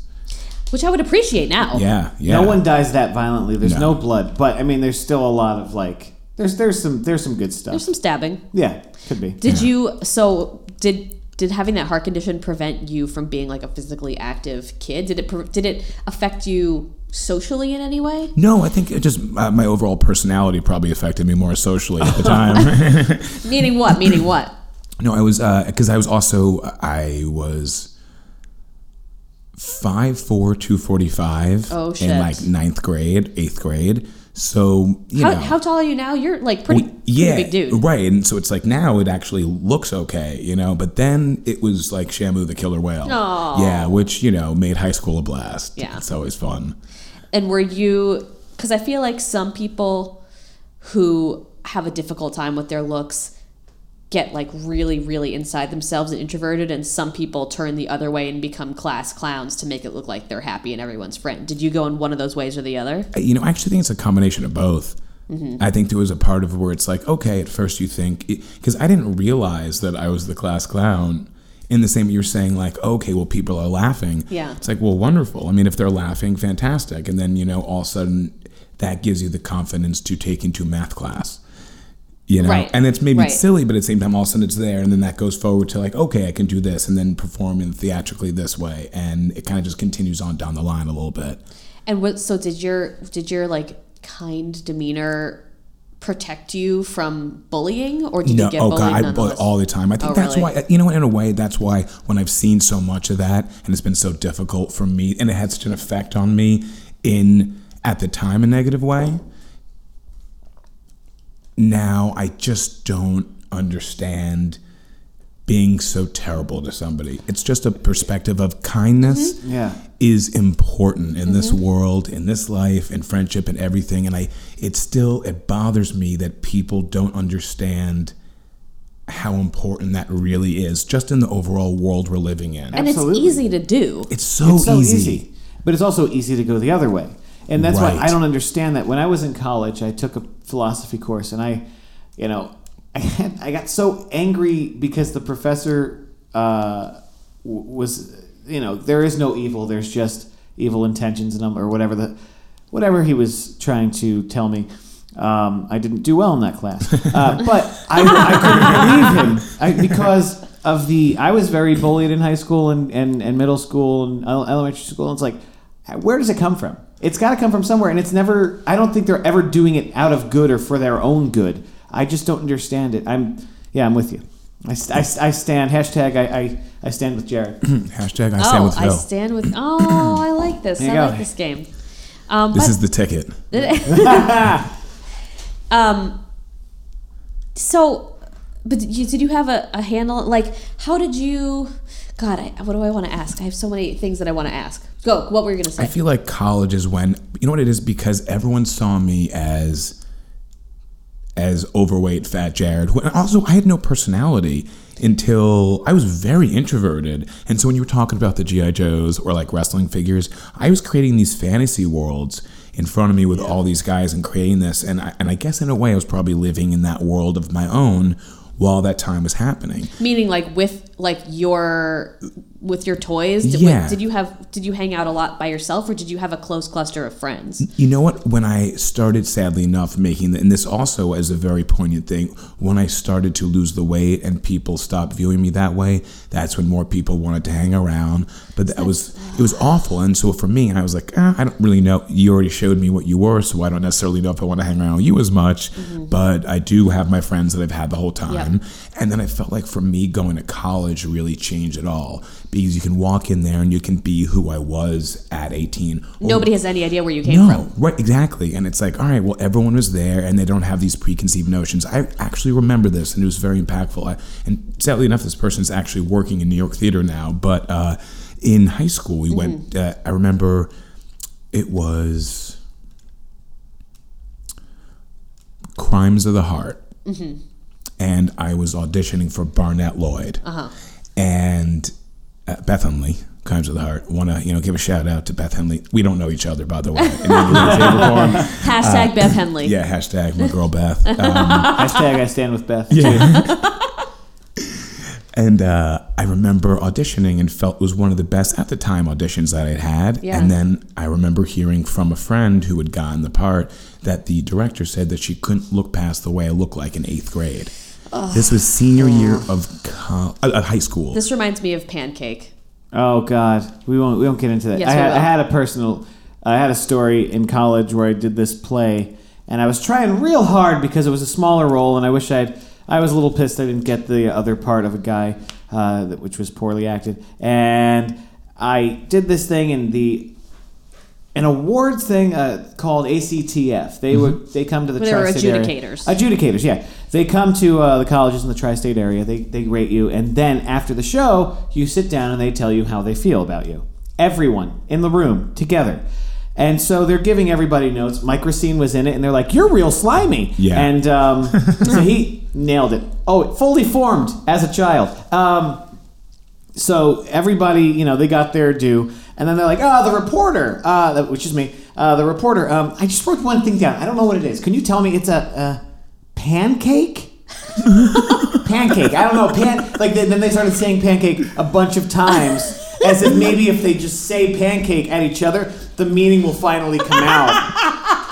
[0.71, 1.77] which I would appreciate now.
[1.79, 2.39] Yeah, yeah.
[2.39, 3.57] No one dies that violently.
[3.57, 3.93] There's No.
[3.93, 3.95] no.
[3.95, 6.13] blood, but I mean, there's still a lot of like.
[6.37, 7.71] There's there's some there's some good stuff.
[7.71, 8.41] There's some stabbing.
[8.53, 9.31] yeah, could be.
[9.31, 13.67] Did you so did did having that heart condition prevent you from being like a
[13.67, 15.07] physically active kid?
[15.07, 18.31] Did it did it affect you socially in any way?
[18.35, 22.15] No, I think it just uh, my overall personality probably affected me more socially at
[22.15, 23.19] the time.
[23.49, 23.97] Meaning what?
[23.97, 24.53] Meaning what?
[25.01, 27.97] no, I was because I was also I was
[29.57, 32.09] five four two forty five Oh, shit.
[32.09, 34.07] in like ninth grade, eighth grade.
[34.33, 36.13] So you How, know, how tall are you now?
[36.13, 37.83] You're like pretty, Well, pretty yeah, big dude.
[37.83, 38.05] right.
[38.05, 40.75] And so it's like now it actually looks okay, you know.
[40.75, 43.61] But then it was like Shamu the killer whale, Aw.
[43.61, 45.77] yeah, which you know made high school a blast.
[45.77, 45.97] Yeah.
[45.97, 46.75] it's always fun.
[47.33, 50.25] And were you because I feel like some people
[50.79, 53.35] who have a difficult time with their looks
[54.09, 58.27] get like really really inside themselves and introverted and some people turn the other way
[58.27, 61.47] and become class clowns to make it look like they're happy and everyone's friend.
[61.47, 63.05] Did you go in one of those ways or the other?
[63.15, 64.99] You know, I actually think it's a combination of both.
[65.29, 65.61] Mm-hmm.
[65.61, 68.25] I think there was a part of where it's like, okay, at first you think,
[68.27, 71.29] because I didn't realize that I was the class clown.
[71.69, 74.23] In the same, way you're saying like, okay, well, people are laughing.
[74.29, 74.53] Yeah.
[74.55, 75.47] It's like, well, wonderful.
[75.47, 77.07] I mean, if they're laughing, fantastic.
[77.07, 78.33] And then you know, all of a sudden,
[78.79, 81.39] that gives you the confidence to take into math class.
[82.25, 82.69] You know, Right.
[82.73, 83.31] and it's maybe Right.
[83.31, 85.17] silly, but at the same time, all of a sudden it's there, and then that
[85.17, 88.57] goes forward to like, okay, I can do this, and then perform in theatrically this
[88.57, 91.39] way, and it kind of just continues on down the line a little bit.
[91.87, 92.19] And what?
[92.19, 95.43] So did your did your like kind demeanor
[95.99, 99.65] protect you from bullying, or did you get oh bullied god, I bully all the
[99.65, 99.91] time.
[99.91, 100.53] I think Oh, that's really?
[100.55, 100.95] why you know what.
[100.95, 103.95] In a way, that's why when I've seen so much of that, and it's been
[103.95, 106.63] so difficult for me, and it had such an effect on me
[107.03, 109.19] in at the time a negative way.
[111.57, 114.59] Now I just don't understand
[115.49, 117.19] being so terrible to somebody.
[117.27, 119.51] It's just a perspective of kindness mm-hmm.
[119.51, 119.73] Yeah.
[119.99, 121.65] is important in this mm-hmm.
[121.65, 124.05] world, in this life, in friendship and everything.
[124.05, 128.13] And I it still it bothers me that people don't understand
[129.07, 132.65] how important that really is, just in the overall world we're living in.
[132.75, 133.17] and Absolutely.
[133.17, 134.05] it's easy to do.
[134.11, 134.97] It's so, it's so easy.
[134.97, 135.33] easy.
[135.65, 137.09] But it's also easy to go the other way.
[137.47, 138.85] And that's why I don't understand that.
[138.85, 141.63] When I was in college, I took a philosophy course and I,
[142.17, 142.55] you know,
[142.95, 147.01] I, I got so angry because the professor uh,
[147.43, 152.17] was, you know, there is no evil, there's just evil intentions and or whatever the
[152.69, 154.67] whatever he was trying to tell me.
[155.15, 159.57] Um, I didn't do well in that class, uh, but I, I couldn't believe him
[159.59, 161.17] I, because of the.
[161.17, 165.09] I was very bullied in high school and, and, and middle school and elementary school.
[165.09, 165.35] And it's like,
[166.03, 166.77] where does it come from?
[167.01, 168.61] It's got to come from somewhere, and it's never.
[168.67, 171.63] I don't think they're ever doing it out of good or for their own good.
[171.91, 173.07] I just don't understand it.
[173.07, 173.37] I'm,
[173.73, 174.21] yeah, I'm with you.
[174.67, 175.71] I, st- I, st- I stand.
[175.71, 176.15] Hashtag.
[176.15, 177.61] I, I, I stand with Jared.
[177.61, 179.53] Hashtag I stand oh, with I stand with.
[179.55, 180.79] Oh, I like this.
[180.79, 181.65] There I you like this game.
[182.29, 183.29] Um, this but is the ticket.
[185.71, 186.25] Um,
[187.55, 188.15] so,
[188.65, 190.23] but did you, did you have a, a handle?
[190.23, 191.69] Like, how did you?
[192.17, 193.39] God, I, what do I want to ask?
[193.39, 194.85] I have so many things that I want to ask.
[195.03, 195.29] Go.
[195.29, 195.83] What were you going to say?
[195.83, 199.31] I feel like college is when you know what it is because everyone saw me
[199.31, 200.05] as
[201.35, 202.91] as overweight fat Jared.
[202.91, 204.69] When also I had no personality
[205.01, 207.29] until I was very introverted.
[207.47, 210.69] And so when you were talking about the GI Joes or like wrestling figures, I
[210.69, 212.41] was creating these fantasy worlds
[212.73, 215.35] in front of me with all these guys and creating this and I, and I
[215.35, 218.15] guess in a way I was probably living in that world of my own
[218.57, 219.87] while that time was happening.
[220.01, 222.19] Meaning, like with like your
[222.61, 223.43] with your toys.
[223.45, 223.87] Did, Yeah.
[223.87, 226.33] did you have did you hang out a lot by yourself, or did you have
[226.33, 227.65] a close cluster of friends?
[227.77, 228.25] You know what?
[228.27, 232.27] When I started, sadly enough, making the, and this also is a very poignant thing.
[232.57, 236.57] When I started to lose the weight and people stopped viewing me that way, that's
[236.57, 238.25] when more people wanted to hang around.
[238.55, 240.01] But that was it was awful.
[240.01, 242.03] And so for me, I was like, ah, I don't really know.
[242.09, 244.59] You already showed me what you were, so I don't necessarily know if I want
[244.59, 245.71] to hang around with you as much.
[246.09, 248.59] But I do have my friends that I've had the whole time.
[248.99, 252.73] And then I felt like for me, going to college really changed it all because
[252.75, 255.99] you can walk in there and you can be who I was at 18.
[255.99, 257.47] or Nobody has any idea where you came from.
[257.47, 257.83] no, from.
[257.83, 258.55] right, exactly.
[258.55, 261.47] And it's like, all right, well, everyone was there and they don't have these preconceived
[261.47, 261.85] notions.
[261.85, 264.07] I actually remember this and it was very impactful.
[264.07, 267.31] I, and sadly enough, this person's actually working in New York theater now.
[267.31, 267.97] But uh,
[268.41, 270.69] in high school, we went, uh, I remember
[271.51, 272.59] it was
[275.77, 276.83] Crimes of the Heart.
[278.01, 280.39] And I was auditioning for Barnette Lloyd.
[281.17, 281.93] And uh,
[282.65, 284.09] Beth Henley, Crimes of the Heart.
[284.11, 285.83] Want to you know give a shout out to Beth Henley.
[285.91, 287.05] We don't know each other, by the way.
[287.05, 288.31] In any way, shape, or form.
[288.63, 289.65] Hashtag Beth Henley.
[289.67, 291.05] Yeah, hashtag my girl Beth.
[291.07, 292.87] Um, Hashtag I stand with Beth.
[292.91, 293.65] yeah.
[295.35, 298.75] and uh, I remember auditioning and felt it was one of the best at the
[298.75, 300.21] time auditions that I'd had.
[300.23, 300.37] Yeah.
[300.37, 303.71] And then I remember hearing from a friend who had gotten the part
[304.03, 307.05] that the director said that she couldn't look past the way I looked like in
[307.07, 307.69] eighth grade.
[308.33, 311.13] This was senior year of co- uh, uh, high school.
[311.13, 312.53] This reminds me of Pancake.
[312.91, 314.79] Oh God, we won't we won't get into that.
[314.79, 315.15] Yes, I, we had, will.
[315.15, 316.07] I had a personal,
[316.43, 319.15] I had a story in college where I did this play,
[319.47, 322.31] and I was trying real hard because it was a smaller role, and I wish
[322.31, 322.59] I'd.
[322.87, 325.35] I was a little pissed I didn't get the other part of a guy,
[325.71, 328.17] uh, that, which was poorly acted, and
[328.57, 330.33] I did this thing in the.
[331.35, 334.01] An awards thing uh, called ACTF.
[334.01, 335.61] They would they come to the They were tri-state area.
[335.63, 336.07] adjudicators.
[336.07, 336.85] Adjudicators, yeah.
[337.11, 339.23] They come to uh, the colleges in the tri-state area.
[339.23, 342.71] They they rate you, and then after the show, you sit down and they tell
[342.71, 343.87] you how they feel about you.
[344.17, 346.03] Everyone in the room together.
[346.55, 348.21] And so they're giving everybody notes.
[348.21, 350.79] Mike Racine was in it, and they're like, "You're real slimy." Yeah.
[350.79, 351.45] And um,
[351.85, 353.03] so he nailed it.
[353.25, 355.09] Oh, fully formed as a child.
[355.33, 355.81] Um,
[356.73, 360.81] so everybody, you know, they got their due, and then they're like, "Oh, the reporter,"
[360.83, 361.73] uh, which is me.
[361.95, 362.69] Uh, the reporter.
[362.69, 363.95] Um, I just wrote one thing down.
[363.95, 364.59] I don't know what it is.
[364.59, 365.15] Can you tell me?
[365.15, 365.88] It's a, a
[366.39, 367.31] pancake.
[368.65, 369.13] pancake.
[369.13, 369.51] I don't know.
[369.53, 369.91] Pan.
[369.99, 372.61] Like then then they started saying pancake a bunch of times,
[373.05, 375.65] as if maybe if they just say pancake at each other,
[375.97, 377.51] the meaning will finally come out.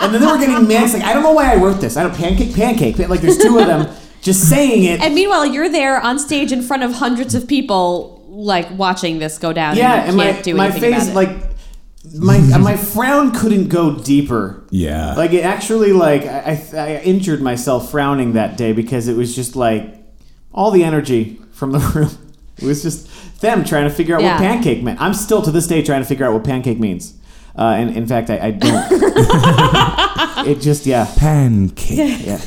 [0.02, 0.86] And then they were getting mad.
[0.86, 1.98] It's like I don't know why I wrote this.
[1.98, 2.98] I don't pancake, pancake.
[3.10, 5.02] Like there's two of them just saying it.
[5.02, 9.38] And meanwhile, you're there on stage in front of hundreds of people, like watching this
[9.38, 9.76] go down.
[9.76, 11.34] Yeah, and and you my can't do my anything face about it.
[11.36, 11.57] like
[12.16, 14.64] my my frown couldn't go deeper.
[14.70, 15.14] Yeah.
[15.16, 19.36] Like it actually like I, I I injured myself frowning that day because it was
[19.36, 19.96] just like
[20.54, 22.10] all the energy from the room.
[22.58, 24.34] It was just them trying to figure out Yeah.
[24.34, 25.00] what pancake meant.
[25.02, 27.14] I'm still to this day trying to figure out what pancake means.
[27.56, 28.88] Uh, and in fact, I, I don't.
[30.48, 32.26] it just yeah Pancake.
[32.26, 32.40] yeah.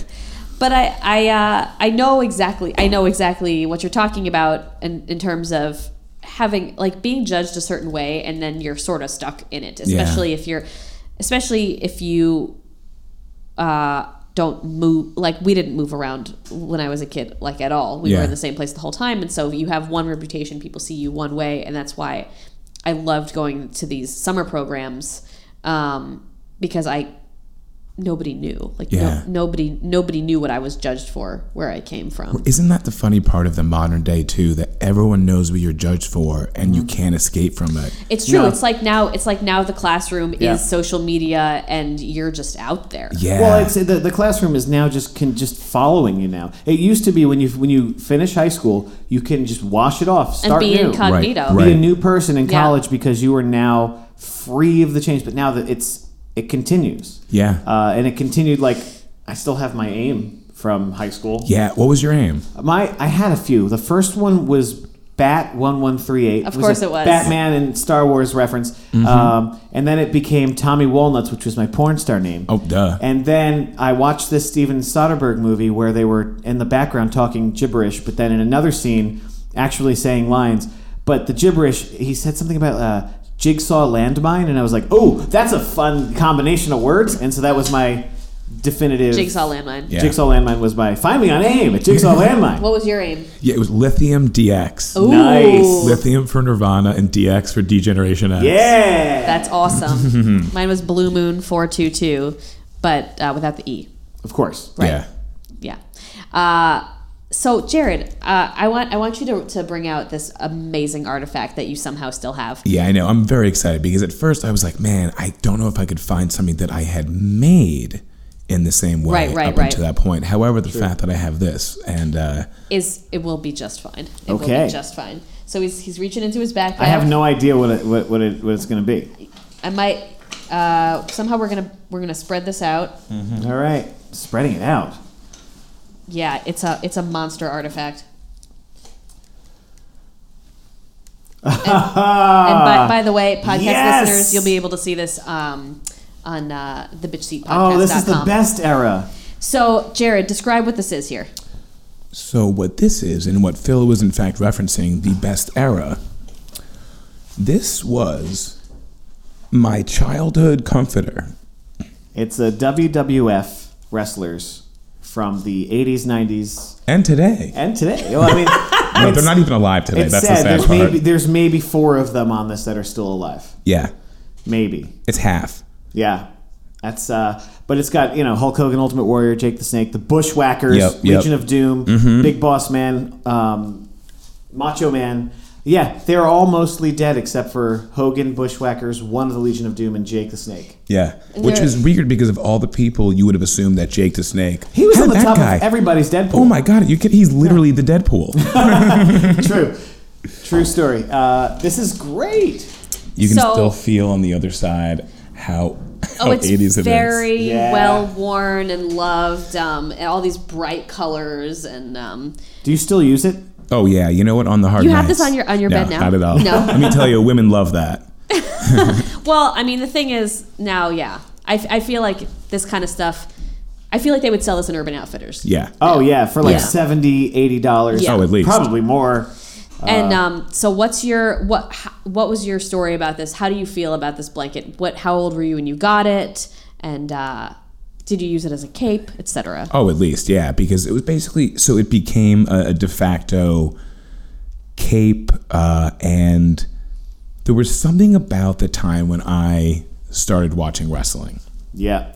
[0.58, 2.74] But I, I, uh, I know exactly.
[2.76, 5.88] I know exactly what you're talking about in, in terms of
[6.40, 9.78] having like being judged a certain way, and then you're sort of stuck in it.
[9.78, 10.64] Especially if you're,
[11.18, 12.58] especially if you,
[13.58, 15.18] uh, don't move.
[15.18, 18.00] Like we didn't move around when I was a kid, like at all.
[18.00, 20.60] We were in the same place the whole time, and so you have one reputation.
[20.60, 22.28] People see you one way, and that's why
[22.86, 25.28] I loved going to these summer programs
[25.62, 26.26] um,
[26.58, 27.08] because I
[28.00, 29.22] nobody knew like Yeah.
[29.26, 32.42] no, nobody nobody knew what I was judged for where I came from.
[32.44, 34.54] Isn't that the funny part of the modern day too?
[34.54, 36.96] That everyone knows what you're judged for, and you mm-hmm.
[36.96, 37.92] can't escape from it.
[38.08, 38.40] It's true.
[38.40, 38.48] No.
[38.48, 40.54] It's like now it's like now the classroom Yeah.
[40.54, 43.10] is social media and you're just out there.
[43.16, 43.40] Yeah.
[43.40, 46.52] Well, it's the, the classroom is now just can just following you now.
[46.66, 50.02] It used to be when you when you finish high school, you can just wash
[50.02, 51.54] it off, and start be new, incognito.
[51.54, 51.66] Right.
[51.66, 52.60] be a new person in Yeah.
[52.60, 55.24] college because you are now free of the change.
[55.24, 57.60] But now that it's it continues, yeah.
[57.66, 58.78] uh, and it continued like
[59.26, 61.42] I still have my aim from high school.
[61.46, 61.72] yeah.
[61.72, 62.42] What was your aim?
[62.60, 63.68] My I had a few.
[63.68, 64.86] The first one was
[65.20, 66.46] Bat one one three eight.
[66.46, 67.04] Of course it was.
[67.04, 68.72] Batman and Star Wars reference.
[68.94, 72.46] Um, and then it became Tommy Walnuts, which was my porn star name.
[72.48, 72.96] Oh, duh.
[73.02, 77.50] And then I watched this Steven Soderbergh movie where they were in the background talking
[77.50, 79.20] gibberish, but then in another scene
[79.54, 80.68] actually saying lines.
[81.04, 83.08] But the gibberish, he said something about uh,
[83.40, 87.20] jigsaw landmine, and I was like, oh, that's a fun combination of words.
[87.20, 88.06] And so that was my
[88.60, 89.14] definitive.
[89.14, 89.86] Jigsaw landmine.
[89.88, 90.00] Yeah.
[90.00, 92.60] Jigsaw landmine was my find me on aim at Jigsaw landmine.
[92.60, 93.24] What was your aim?
[93.40, 94.96] Yeah, it was LithiumDX.
[95.00, 95.84] Ooh, Nice.
[95.84, 98.44] Lithium for Nirvana and DX for Degeneration X.
[98.44, 99.22] Yeah.
[99.22, 100.50] That's awesome.
[100.54, 102.36] Mine was Blue Moon 422,
[102.82, 103.88] but uh, without the E.
[104.22, 104.72] of course.
[104.78, 105.06] Yeah.
[105.60, 105.78] Yeah.
[106.32, 106.86] Uh,
[107.30, 111.56] so, Jared, uh, I want I want you to, to bring out this amazing artifact
[111.56, 112.60] that you somehow still have.
[112.64, 113.06] Yeah, I know.
[113.06, 115.86] I'm very excited because at first I was like, man, I don't know if I
[115.86, 118.02] could find something that I had made
[118.48, 119.66] in the same way Right, right, up right.
[119.66, 120.24] until that point.
[120.24, 124.08] However, the fact that I have this and uh, Is it will be just fine.
[124.26, 124.66] It will Okay.
[124.66, 125.20] be just fine.
[125.46, 126.80] So he's, he's reaching into his backpack.
[126.80, 129.30] I have no idea what it, what, what, it, what it's going to be.
[129.62, 130.02] I might
[130.50, 132.96] uh, somehow we're gonna we're gonna spread this out.
[133.10, 133.86] All right.
[134.10, 134.94] Spreading it out.
[136.08, 138.04] Yeah, it's a it's a monster artifact.
[141.42, 144.08] And, and by, by the way, podcast Yes!
[144.08, 145.80] listeners, you'll be able to see this um,
[146.24, 147.74] on uh, the bitch seat podcast.
[147.74, 149.08] Oh, this is the best era.
[149.38, 151.28] So, Jared, describe what this is here.
[152.12, 155.98] So, what this is, and what Phil was in fact referencing, the best era,
[157.38, 158.56] this was
[159.50, 161.28] my childhood comforter.
[162.14, 164.66] It's a WWF wrestlers
[165.12, 167.52] from the 80s, 90s, And today.
[167.54, 168.08] and today.
[168.10, 168.46] Well, I mean,
[168.94, 170.04] No, they're not even alive today.
[170.04, 170.36] That's sad.
[170.36, 170.78] the sad There's part.
[170.78, 173.44] maybe there's maybe four of them on this that are still alive.
[173.64, 173.90] yeah,
[174.46, 174.92] Maybe.
[175.08, 175.62] it's half.
[175.92, 176.26] Yeah.
[176.82, 179.98] That's uh but it's got, you know, Hulk Hogan, Ultimate Warrior, Jake the Snake, the
[179.98, 181.16] Bushwhackers, Yep, yep.
[181.18, 181.84] Legion of Doom,
[182.22, 183.88] Big Boss Man, um,
[184.52, 185.30] Macho Man.
[185.70, 189.94] Yeah, they're all mostly dead except for Hogan, Bushwhackers, one of the Legion of Doom,
[189.94, 190.78] and Jake the Snake.
[190.88, 194.14] Yeah, which is weird because of all the people you would have assumed that Jake
[194.14, 194.64] the Snake.
[194.72, 195.56] He was How on the that top guy?
[195.56, 196.34] of everybody's Deadpool.
[196.34, 198.32] Oh my god, you can, he's literally the Deadpool.
[199.46, 199.76] True.
[200.44, 201.04] True story.
[201.10, 202.66] Uh, this is great.
[203.14, 205.78] You can So- still feel on the other side how,
[206.18, 206.84] how Oh, it's 80s it is.
[206.84, 207.72] very Yeah.
[207.72, 209.54] well worn and loved.
[209.56, 213.36] Um, and all these bright colors and um, Do you still use it?
[213.70, 214.46] Oh yeah, you know what?
[214.46, 216.00] On the hard You have nights- this on your- on your No, bed now?
[216.00, 216.38] Not at all.
[216.38, 216.50] No?
[216.66, 218.02] Let me tell you, women love that.
[219.24, 222.90] well, I mean, the thing is now, yeah, I, I feel like this kind of
[222.90, 223.26] stuff.
[223.92, 225.44] I feel like they would sell this in Urban Outfitters.
[225.44, 225.70] Yeah.
[225.80, 226.58] Oh yeah, for like Yeah.
[226.58, 228.02] seventy, eighty 70 dollars.
[228.04, 228.14] Yeah.
[228.14, 228.48] Oh, at least.
[228.48, 229.28] Probably more.
[229.86, 231.70] And um, so, what's your what?
[231.72, 233.32] h- What was your story about this?
[233.34, 234.78] How do you feel about this blanket?
[234.78, 234.98] What?
[234.98, 236.54] How old were you when you got it?
[236.80, 237.54] And uh,
[238.10, 239.68] did you use it as a cape, etc.?
[239.72, 243.76] Oh, at least, yeah, because it was basically so it became a, a de facto
[244.76, 246.66] cape, uh, and
[247.44, 251.40] there was something about the time when I started watching wrestling.
[251.72, 252.12] Yeah.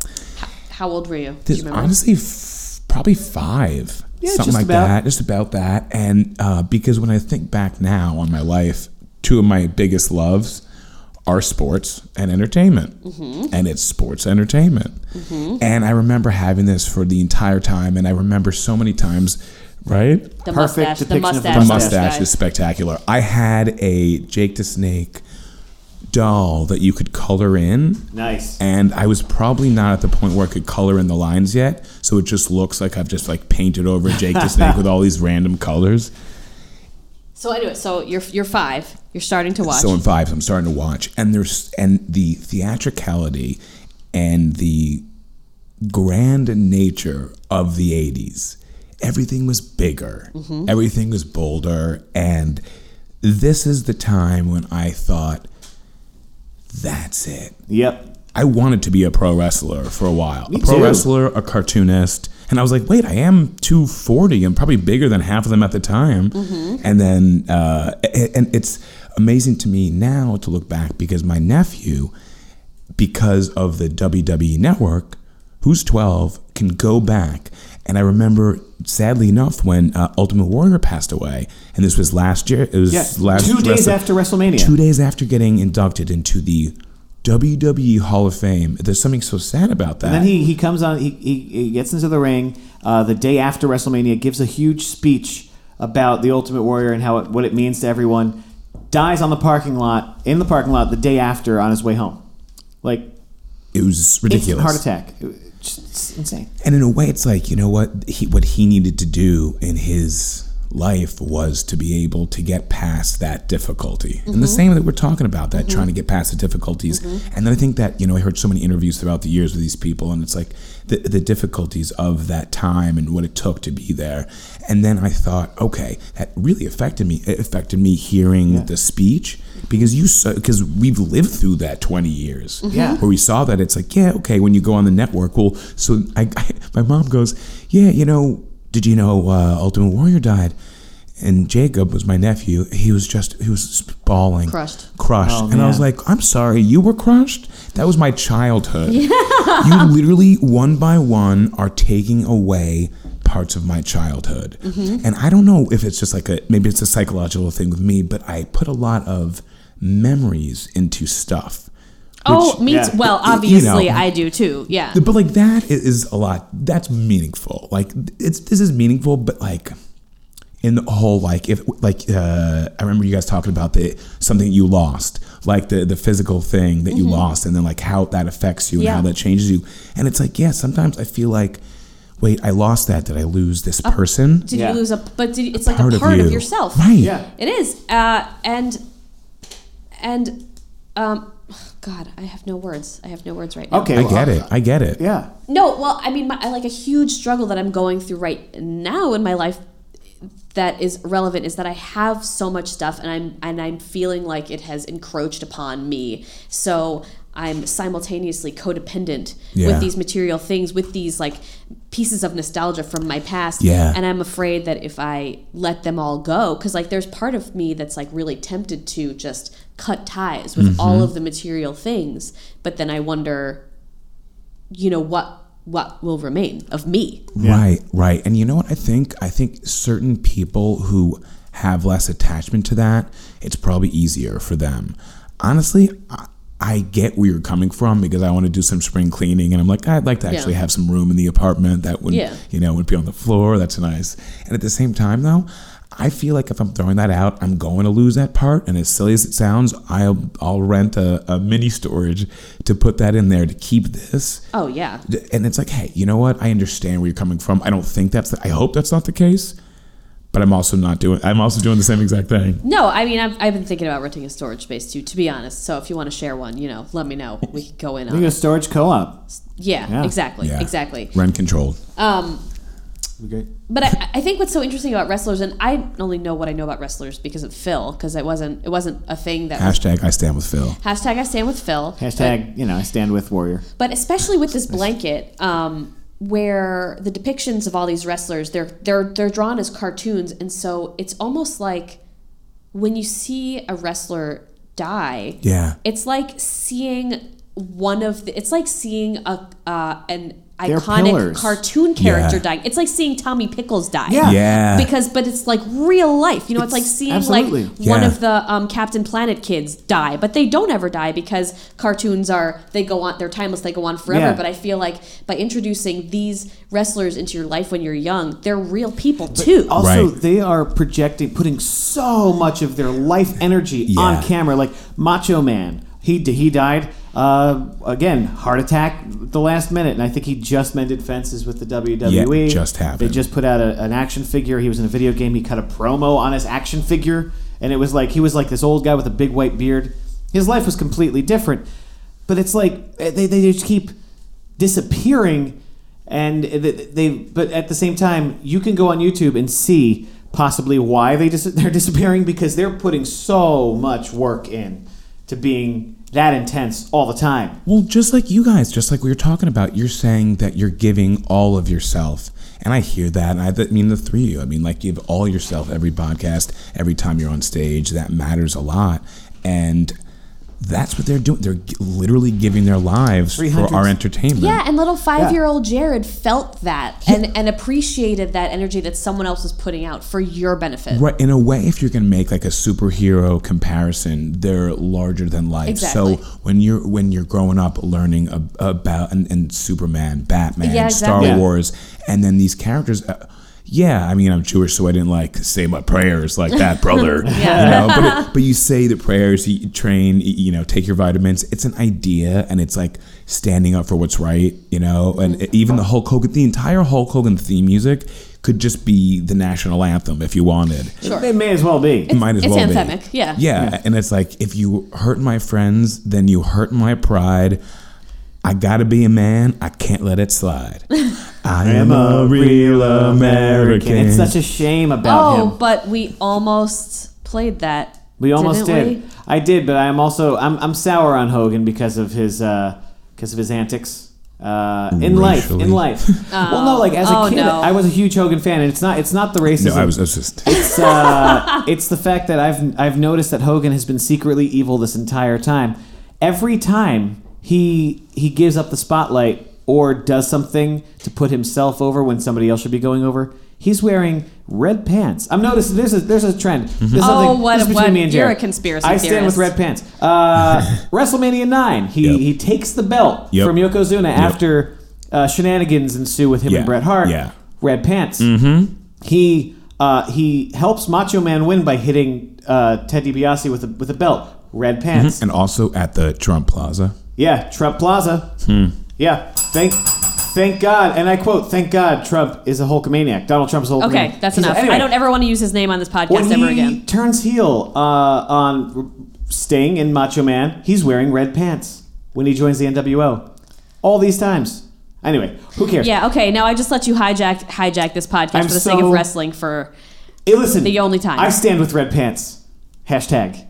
[0.71, 1.31] How old were you?
[1.33, 1.85] Do This you remember?
[1.85, 4.89] honestly, f- probably five, Yeah, something like about.
[4.89, 5.87] that, just about that.
[5.93, 8.89] And uh, because when I think back now on my life,
[9.23, 10.64] two of my biggest loves
[11.27, 13.55] are sports and entertainment, Mm-hmm.
[13.55, 14.93] and it's sports entertainment.
[15.63, 19.39] And I remember having this for the entire time, and I remember so many times,
[19.87, 20.23] right?
[20.45, 20.99] the perfect mustache.
[20.99, 21.55] The depiction of the mustache.
[21.55, 22.99] The Mustache mustache is spectacular.
[23.09, 25.21] I had a Jake the Snake
[26.11, 28.61] doll that you could color in Nice.
[28.61, 31.55] and I was probably not at the point where I could color in the lines
[31.55, 34.87] yet, so it just looks like I've just like painted over Jake the Snake with
[34.87, 36.11] all these random colors.
[37.45, 38.99] So anyway, so you're you're five.
[39.13, 39.83] You're starting to watch.
[39.83, 43.59] So in fives, I'm starting to watch, and there's and the theatricality
[44.15, 45.03] and the
[45.93, 48.57] grand nature of the '80s.
[49.03, 50.71] Everything was bigger, mm-hmm.
[50.71, 52.63] everything was bolder, and
[53.21, 55.47] this is the time when I thought,
[56.81, 58.14] "That's it." Yep.
[58.37, 60.49] I wanted to be a pro wrestler for a while.
[60.51, 60.83] Me a pro too.
[60.83, 62.29] wrestler, a cartoonist.
[62.51, 65.63] And I was like, wait, I am 240 and probably bigger than half of them
[65.63, 66.31] at the time.
[66.85, 67.93] And then, uh,
[68.35, 68.85] and it's
[69.17, 72.11] amazing to me now to look back because my nephew,
[72.97, 75.17] because of the WWE network,
[75.63, 77.51] who's 12, can go back.
[77.87, 82.51] And I remember, sadly enough, when uh, Ultimate Warrior passed away, and this was last
[82.51, 82.65] year.
[82.71, 83.07] It was Yeah.
[83.19, 84.59] last Two days after WrestleMania.
[84.65, 86.75] Two days after getting inducted into the
[87.25, 88.77] WWE Hall of Fame.
[88.77, 90.09] There's something so sad about that.
[90.09, 93.15] And then he, he comes on, he, he, he gets into the ring uh, the
[93.15, 97.45] day after WrestleMania, gives a huge speech about the Ultimate Warrior and how it, what
[97.45, 98.45] it means to everyone,
[98.91, 101.95] dies on the parking lot, in the parking lot the day after on his way
[101.95, 102.23] home.
[102.83, 103.01] Like,
[103.73, 104.63] it was ridiculous.
[104.63, 105.15] heart attack.
[105.21, 106.51] It, just, it's insane.
[106.65, 109.59] And in a way, it's like you know what he what he needed to do
[109.63, 114.23] in his life was to be able to get past that difficulty.
[114.27, 114.57] And the mm-hmm.
[114.57, 115.75] same that we're talking about that mm-hmm.
[115.75, 117.01] trying to get past the difficulties.
[117.01, 117.37] Mm-hmm.
[117.37, 119.53] And then I think that, you know, I heard so many interviews throughout the years
[119.53, 120.49] with these people and it's like
[120.87, 124.29] the the difficulties of that time and what it took to be there.
[124.69, 127.23] And then I thought, okay, that really affected me.
[127.27, 132.63] It affected me hearing the speech because you because we've lived through that 20 years.
[132.65, 132.97] Yeah.
[132.97, 135.55] Where we saw that it's like, yeah, okay, when you go on the network, well,
[135.77, 137.35] so I, I my mom goes,
[137.71, 140.53] yeah, you know, did you know uh, Ultimate Warrior died?
[141.23, 142.65] And Jacob was my nephew.
[142.73, 144.95] He was just he was bawling, Crushed.
[144.97, 145.37] crushed.
[145.45, 147.49] Oh, and I was like, I'm sorry, you were crushed.
[147.77, 148.93] That was my childhood.
[148.93, 152.91] you literally one by one are taking away
[153.25, 154.59] parts of my childhood.
[154.61, 155.07] Mm-hmm.
[155.07, 157.81] And I don't know if it's just like a maybe it's a psychological thing with
[157.81, 159.41] me, but I put a lot of
[159.81, 161.71] memories into stuff.
[162.27, 162.85] Oh, which- me yeah.
[162.85, 162.97] too.
[162.97, 163.33] Well, You know.
[163.35, 164.67] obviously I do too.
[164.69, 164.93] Yeah.
[164.95, 166.49] but like that is a lot.
[166.53, 167.69] That's meaningful.
[167.71, 169.71] Like it's this is meaningful, but like
[170.63, 174.51] in the whole like if like uh, I remember you guys talking about the something
[174.51, 178.27] you lost, like the the physical thing that you lost, and then like how that
[178.27, 178.95] affects you and Mm-hmm.
[178.95, 178.95] Yeah.
[178.97, 179.65] how that changes you.
[179.97, 181.59] And it's like yeah, sometimes I feel like.
[182.21, 183.05] Wait, I lost that.
[183.05, 184.41] Did I lose this person?
[184.47, 184.69] Did Yeah.
[184.71, 184.97] you lose a?
[184.97, 186.33] But did, it's like Part a of part of, you.
[186.33, 186.79] yourself.
[186.79, 186.97] Right.
[186.97, 187.29] Yeah.
[187.37, 187.85] It is.
[187.91, 188.79] Uh, and
[190.01, 190.45] and
[190.97, 191.33] um,
[191.81, 193.01] God, I have no words.
[193.05, 193.83] I have no words right now.
[193.83, 193.99] Okay.
[193.99, 194.43] I well, get it.
[194.51, 195.01] I get it.
[195.01, 195.31] Yeah.
[195.47, 198.55] No, well, I mean, my, I like a huge struggle that I'm going through right
[198.61, 199.59] now in my life
[200.55, 204.25] that is relevant is that I have so much stuff and I'm and I'm feeling
[204.25, 206.25] like it has encroached upon me.
[206.49, 207.05] So
[207.35, 209.67] I'm simultaneously codependent Yeah.
[209.67, 211.35] with these material things, with these like
[211.91, 213.63] pieces of nostalgia from my past.
[213.63, 213.93] Yeah.
[213.95, 217.55] And I'm afraid that if I let them all go, because like there's part of
[217.55, 220.81] me that's like really tempted to just cut ties with mm-hmm.
[220.81, 222.33] all of the material things,
[222.63, 223.69] but then I wonder
[224.71, 228.25] you know what what will remain of me Right, right.
[228.25, 229.15] And you know what I think?
[229.21, 231.21] I think certain people who
[231.53, 234.95] have less attachment to that, it's probably easier for them.
[235.41, 236.27] Honestly, I,
[236.61, 239.61] I get where you're coming from because I want to do some spring cleaning and
[239.61, 240.61] I'm like, I'd like to actually Yeah.
[240.61, 242.35] have some room in the apartment that would, Yeah.
[242.51, 243.59] you know, would be on the floor.
[243.59, 244.17] That's nice.
[244.45, 245.47] And at the same time, though,
[245.99, 248.67] I feel like if I'm throwing that out, I'm going to lose that part.
[248.69, 252.27] And as silly as it sounds, I'll I'll rent a, a mini storage
[252.65, 255.01] to put that in there to keep this oh yeah
[255.33, 256.43] and it's like, hey, you know what?
[256.43, 257.63] I understand where you're coming from.
[257.65, 258.31] I don't think that's.
[258.31, 259.55] The, I hope that's not the case,
[260.33, 261.21] but I'm also not doing.
[261.23, 262.61] I'm also doing the same exact thing.
[262.65, 265.29] no i mean I've, I've been thinking about renting a storage space too to be
[265.29, 267.77] honest so if you want to share one you know let me know we can
[267.77, 268.29] go in I on think it.
[268.29, 269.29] a storage co-op.
[269.57, 270.05] yeah, Yeah.
[270.05, 270.61] exactly Yeah.
[270.61, 271.77] exactly Rent controlled.
[271.99, 272.41] um
[273.21, 273.47] Be great.
[273.71, 276.53] but I, I think what's so interesting about wrestlers and i only know what i
[276.53, 280.03] know about wrestlers because of phil because it wasn't it wasn't a thing that Hashtag
[280.03, 280.71] I stand with Phil.
[280.83, 283.63] hashtag i stand with phil Hashtag, you know, I stand with Warrior.
[283.79, 289.05] but especially with this blanket um, where the depictions of all these wrestlers they're they're
[289.05, 291.99] they're drawn as cartoons and so it's almost like
[292.73, 295.75] when you see a wrestler die Yeah.
[295.85, 301.41] it's like seeing one of the it's like seeing a uh, an They're iconic pillars.
[301.41, 302.43] cartoon character Yeah.
[302.43, 304.31] dying it's like seeing tommy pickles die Yeah.
[304.31, 304.77] Yeah.
[304.77, 307.65] because but it's like real life you know it's, like seeing absolutely.
[307.65, 308.07] like one Yeah.
[308.07, 312.61] of the um, captain planet kids die but they don't ever die because cartoons are
[312.71, 314.33] they go on they're timeless they go on forever Yeah.
[314.37, 318.57] but i feel like by introducing these wrestlers into your life when you're young they're
[318.57, 320.23] real people too Also, Right.
[320.23, 324.01] they are projecting, putting so much of their life energy Yeah.
[324.03, 324.55] on camera.
[324.55, 330.09] Like Macho Man, he he died uh, again, heart attack the last minute, and I
[330.09, 332.47] think he just mended fences with the WWE.
[332.47, 333.01] Yeah, just happened.
[333.01, 334.59] They just put out a, an action figure.
[334.59, 335.35] He was in a video game.
[335.35, 338.49] He cut a promo on his action figure, and it was like he was like
[338.49, 339.95] this old guy with a big white beard.
[340.33, 341.67] His life was completely different,
[342.27, 343.91] but it's like eh, they they just keep
[344.59, 345.61] disappearing
[346.07, 350.09] and they, they but at the same time you can go on youtube and see
[350.33, 354.87] possibly why they dis- they're disappearing because they're putting so much work in
[355.27, 359.11] to being that intense all the time Well, just like you guys, just like we
[359.11, 362.31] were talking about, you're saying that you're giving all of yourself.
[362.63, 363.31] And I hear that.
[363.33, 364.41] And I th- mean, the three of you.
[364.41, 367.91] I mean, like, give all yourself every podcast, every time you're on stage.
[367.91, 369.03] That matters a lot.
[369.45, 369.93] And
[370.61, 371.41] that's what they're doing.
[371.41, 374.41] They're literally giving their lives for our entertainment.
[374.43, 378.97] Yeah, and little five year old Jared felt that and, and appreciated that energy that
[378.97, 381.01] someone else was putting out for your benefit.
[381.01, 381.19] Right.
[381.21, 385.51] In a way, if you're going to make like a superhero comparison, they're larger than
[385.51, 385.71] life.
[385.71, 386.17] Exactly.
[386.17, 390.89] So when you're when you're growing up learning ab- about and, and Superman, Batman, Yeah,
[390.89, 391.29] Star exactly.
[391.29, 391.39] Yeah.
[391.39, 391.73] Wars,
[392.09, 393.07] and then these characters.
[393.07, 393.29] Uh,
[393.67, 397.25] yeah, I mean, I'm Jewish, so I didn't like say my prayers like that, brother.
[397.35, 397.65] Yeah.
[397.65, 400.87] You know, but, it, but you say the prayers, you train, you you know, take
[400.87, 401.45] your vitamins.
[401.45, 405.15] It's an idea, and it's like standing up for what's right, you know.
[405.15, 405.57] And Mm-hmm.
[405.57, 408.07] even the Hulk Hogan, the entire Hulk Hogan theme music,
[408.43, 410.93] could just be the national anthem if you wanted.
[411.03, 411.25] Sure.
[411.25, 412.03] It may as well be.
[412.09, 412.75] It might as it's well be.
[412.75, 413.35] anthemic, yeah.
[413.39, 413.81] yeah.
[413.85, 417.61] and it's like if you hurt my friends, then you hurt my pride.
[418.45, 419.57] I gotta be a man.
[419.63, 420.85] I can't let it slide.
[421.45, 423.93] I am a real American.
[423.97, 425.59] It's such a shame about Oh, him.
[425.59, 427.99] but we almost played that.
[428.19, 429.03] We almost didn't did.
[429.03, 429.09] we?
[429.27, 432.81] I did, but I'm also I'm I'm sour on Hogan because of his uh
[433.17, 434.11] because of his antics.
[434.41, 436.07] Uh, in life, in life.
[436.33, 437.63] well, no, like as a Oh, kid, no.
[437.63, 439.75] I was a huge Hogan fan, and it's not it's not the racism.
[439.75, 440.43] no, I was, I was just.
[440.47, 444.77] It's uh, it's the fact that I've I've noticed that Hogan has been secretly evil
[444.77, 445.77] this entire time.
[446.21, 452.03] Every time he he gives up the spotlight or does something to put himself over
[452.03, 455.27] when somebody else should be going over, he's wearing red pants.
[455.31, 456.69] I'm noticing there's a there's a trend.
[456.81, 459.37] There's Oh, what- this is what- between me and you're a conspiracy I stand with
[459.37, 459.83] red pants.
[460.01, 460.61] Uh,
[460.93, 461.87] WrestleMania nine.
[461.87, 462.21] He Yep.
[462.21, 463.47] he takes the belt Yep.
[463.47, 464.79] from Yokozuna after
[465.13, 467.09] uh, shenanigans ensue with him Yeah, and Bret Hart.
[467.09, 467.31] yeah.
[467.61, 468.21] Red pants.
[468.21, 468.75] Mm-hmm.
[469.03, 473.91] He uh, he helps Macho Man win by hitting uh, Ted DiBiase with a with
[473.91, 474.29] a belt.
[474.53, 475.21] Red pants.
[475.23, 476.95] and also at the Trump Plaza.
[477.17, 478.35] Yeah, Trump Plaza.
[478.47, 478.67] Hmm.
[478.99, 479.73] Yeah, thank
[480.35, 483.27] thank God, and I quote: "Thank God, Trump is a Hulkamaniac.
[483.27, 484.59] Donald Trump's a Hulkamaniac." Okay, that's He's- enough.
[484.59, 486.53] anyway, I don't ever want to use his name on this podcast when ever he
[486.61, 486.87] again.
[486.87, 492.59] turns heel uh, on Sting and Macho Man, he's wearing red pants when he joins
[492.59, 493.31] the NWO.
[493.83, 494.69] All these times.
[495.03, 495.87] Anyway, who cares?
[495.87, 496.31] Yeah, okay.
[496.31, 499.33] Now I just let you hijack hijack this podcast I'm for the sake of wrestling
[499.33, 499.75] for
[500.25, 501.19] Hey, listen, The only time.
[501.21, 502.41] I stand with red pants.
[502.89, 503.47] Hashtag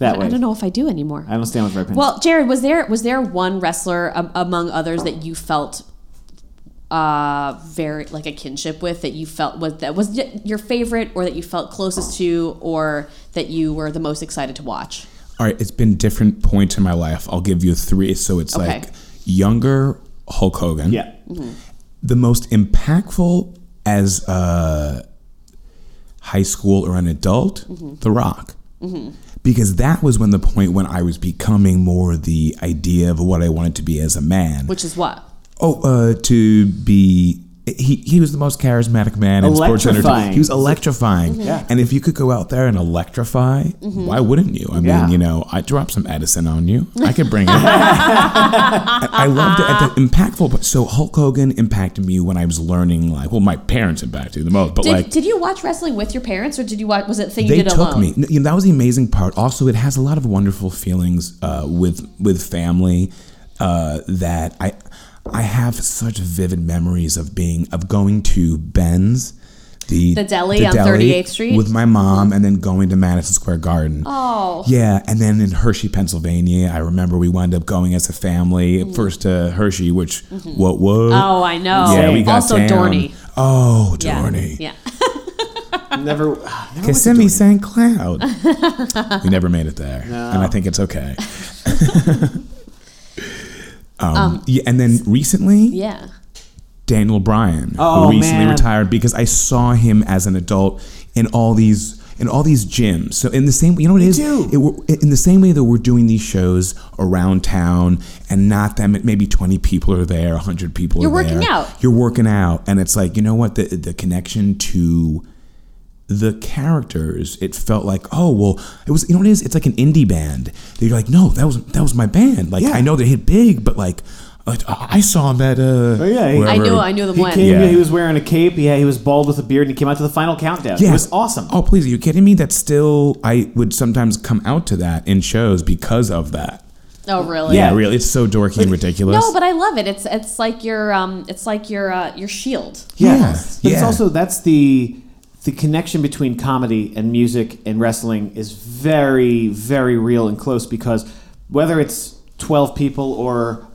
[0.00, 0.26] that way.
[0.26, 1.24] I don't know if I do anymore.
[1.28, 1.96] I don't stand with red pants.
[1.98, 5.82] Well, Jared, was there was there one wrestler um, among others that you felt
[6.90, 11.22] uh very like a kinship with that you felt was that was your favorite or
[11.24, 15.06] that you felt closest to or that you were the most excited to watch?
[15.38, 17.28] All right, it's been different points in my life.
[17.30, 18.12] I'll give you three.
[18.14, 18.66] So it's Okay.
[18.66, 18.88] like
[19.24, 20.92] younger Hulk Hogan.
[20.92, 21.12] yeah.
[22.02, 25.06] The most impactful as a
[26.22, 27.64] high school or an adult,
[28.00, 28.54] The Rock.
[29.42, 33.42] Because that was when the point when I was becoming more the idea of what
[33.42, 34.66] I wanted to be as a man.
[34.66, 35.22] Which is what?
[35.60, 37.44] Oh, uh, to be.
[37.66, 39.96] He, he was the most charismatic man in sports Electrifying.
[40.06, 40.32] entertainment.
[40.32, 41.34] He was electrifying.
[41.34, 41.64] Yeah.
[41.68, 44.66] And if you could go out there and electrify, why wouldn't you?
[44.72, 45.08] I mean, Yeah.
[45.08, 46.86] you know, I drop some Edison on you.
[47.04, 47.50] I could bring it.
[47.54, 50.50] I I loved it at the impactful.
[50.50, 53.12] But so Hulk Hogan impacted me when I was learning.
[53.12, 54.74] Like, well, my parents impacted me the most.
[54.74, 57.18] But Did, like, did you watch wrestling with your parents or did you watch was
[57.18, 58.00] it a thing you they did took alone?
[58.00, 58.14] me.
[58.28, 59.36] You know, that was the amazing part.
[59.36, 63.12] Also, it has a lot of wonderful feelings uh, with with family
[63.60, 64.72] uh, that I
[65.32, 69.34] I have such vivid memories of being of going to Ben's.
[69.88, 71.56] The, The deli on 38th Street?
[71.56, 74.04] with my mom, and then going to Madison Square Garden.
[74.06, 74.62] Oh.
[74.68, 78.78] Yeah, and then in Hershey, Pennsylvania, I remember we wound up going as a family
[78.78, 78.92] mm-hmm.
[78.92, 80.50] first to Hershey, which mm-hmm.
[80.50, 81.92] what was Oh, I know.
[81.92, 82.68] Yeah, we got also down.
[82.68, 83.14] Dorney.
[83.36, 84.60] Oh, Dorney.
[84.60, 84.74] Yeah.
[85.98, 86.40] Never.
[86.40, 87.60] Uh, never Kissimmee St.
[87.60, 88.22] Cloud.
[89.24, 91.16] we never made it there, and I think it's okay.
[94.00, 96.06] um, yeah, and then recently, Yeah.
[96.86, 98.50] Daniel Bryan, Oh, who recently man.
[98.54, 100.82] retired because I saw him as an adult
[101.14, 103.14] in all these in all these gyms.
[103.14, 104.16] So in the same, you know what it is?
[104.18, 104.82] too.
[104.88, 107.98] It, in the same way that we're doing these shows around town,
[108.28, 111.00] and not that m- maybe twenty people are there, hundred people.
[111.00, 111.50] You're are working there.
[111.50, 111.70] out.
[111.82, 115.24] You're working out, and it's like you know what the the connection to
[116.10, 119.54] the characters it felt like oh well it was you know what it is it's
[119.54, 122.70] like an indie band They're like no that was that was my band like Yeah.
[122.72, 124.02] i know they hit big but like
[124.46, 126.62] like, i saw them at uh Oh, yeah, he- I wherever.
[126.64, 127.32] knew I knew the He when.
[127.34, 127.52] came.
[127.60, 127.66] Yeah.
[127.68, 128.54] He was wearing a cape.
[128.56, 130.78] Yeah, he was bald with a beard, and he came out to the final countdown.
[130.80, 131.46] Yeah, It was awesome.
[131.52, 135.06] oh please are you kidding me that still i would sometimes come out to that
[135.06, 136.64] in shows because of that
[137.08, 137.56] Oh, really?
[137.56, 139.86] yeah, really it's so dorky and ridiculous No, but I love it.
[139.86, 142.74] It's it's like your um it's like your uh, your shield.
[142.96, 143.60] Yeah, Yes.
[143.62, 144.96] but it's also that's the
[145.50, 151.10] the connection between comedy and music and wrestling is very very real and close because
[151.48, 153.66] whether it's twelve people or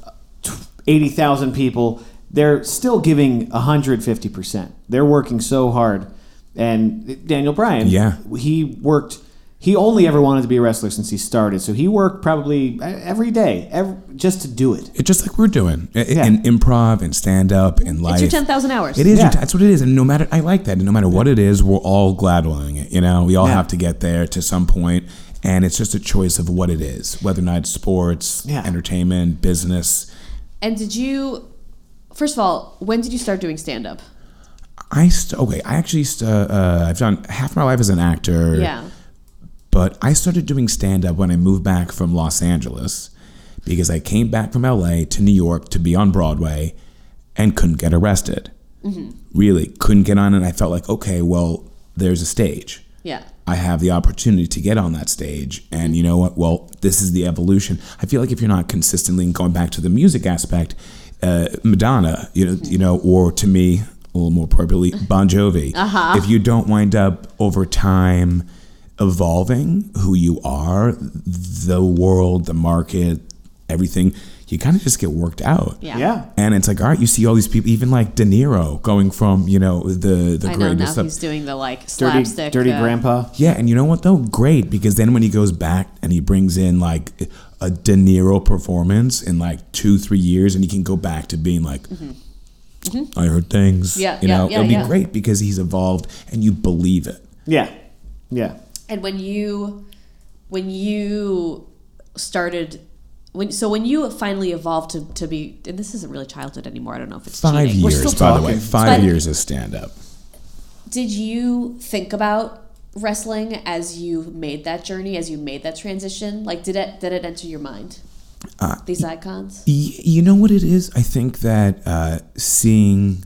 [0.88, 2.02] eighty thousand people,
[2.32, 4.74] they're still giving hundred fifty percent.
[4.88, 6.08] They're working so hard,
[6.56, 8.18] and Daniel Bryan, Yeah.
[8.38, 9.20] he worked.
[9.66, 12.78] He only ever wanted to be a wrestler since he started, so he worked probably
[12.84, 14.92] every day, every, just to do it.
[14.94, 16.26] it's just like we're doing I- Yeah.
[16.28, 19.00] in improv and stand up and life It's your ten thousand hours.
[19.00, 19.18] It is.
[19.18, 19.24] Yeah.
[19.26, 19.82] your- That's what it is.
[19.82, 20.74] And no matter, I like that.
[20.74, 22.92] And no matter what it is, we're all glad doing it.
[22.92, 23.56] You know, we all Yeah.
[23.56, 25.06] have to get there to some point,
[25.42, 28.62] and it's just a choice of what it is, whether or not it's sports, Yeah.
[28.68, 30.06] entertainment, business.
[30.62, 31.46] And did you?
[32.14, 34.00] First of all, when did you start doing stand up?
[34.92, 35.62] I st- okay.
[35.66, 38.58] I actually st- uh, I've done half my life as an actor.
[38.58, 38.84] Yeah.
[39.76, 43.10] But I started doing stand up when I moved back from Los Angeles
[43.66, 46.74] because I came back from LA to New York to be on Broadway
[47.36, 48.52] and couldn't get arrested.
[49.34, 52.86] Really couldn't get on, and I felt like, okay, well, there's a stage.
[53.04, 53.24] Yeah.
[53.46, 55.66] I have the opportunity to get on that stage.
[55.74, 56.38] And you know what?
[56.38, 57.82] Well, this is the evolution.
[58.02, 60.74] I feel like if you're not consistently going back to the music aspect,
[61.22, 65.76] uh, Madonna, you know, you know, or to me, a little more appropriately, Bon Jovi.
[65.76, 66.14] Uh-huh.
[66.18, 68.48] If you don't wind up over time
[69.00, 73.20] evolving who you are, the world, the market,
[73.68, 74.14] everything,
[74.48, 75.78] you kind of just get worked out.
[75.82, 75.98] Yeah.
[75.98, 76.26] Yeah.
[76.38, 79.10] And it's like, all right, you see all these people, even like De Niro going
[79.12, 82.24] from, you know, the the I know now greatest of he's doing the like Dirty,
[82.26, 82.54] slapstick.
[82.54, 83.26] dirty uh, grandpa.
[83.34, 84.18] yeah, and you know what though?
[84.18, 87.12] Great because then when he goes back and he brings in like
[87.60, 91.38] a De Niro performance in like two, three years, and he can go back to
[91.38, 91.88] being like,
[93.18, 93.94] I heard things.
[93.94, 94.02] Mm-hmm.
[94.02, 94.86] Yeah, you yeah, know, yeah, it'll be yeah.
[94.88, 97.26] great because he's evolved and you believe it.
[97.48, 97.74] Yeah.
[98.30, 98.58] Yeah.
[98.90, 99.88] And when you
[100.50, 101.68] when you
[102.16, 102.80] started
[103.34, 106.96] when so when you finally evolved to, to be and this isn't really childhood anymore,
[106.96, 107.82] I don't know if it's Five cheating.
[107.90, 108.58] Years, by the way.
[108.58, 109.92] Five But- years of stand up.
[110.90, 112.62] Did you think about
[112.96, 116.44] wrestling as you made that journey, as you made that transition?
[116.46, 118.00] Like did it did it enter your mind?
[118.60, 119.64] Uh, These icons?
[119.68, 120.92] Y- you know what it is?
[120.96, 123.26] I think that uh, seeing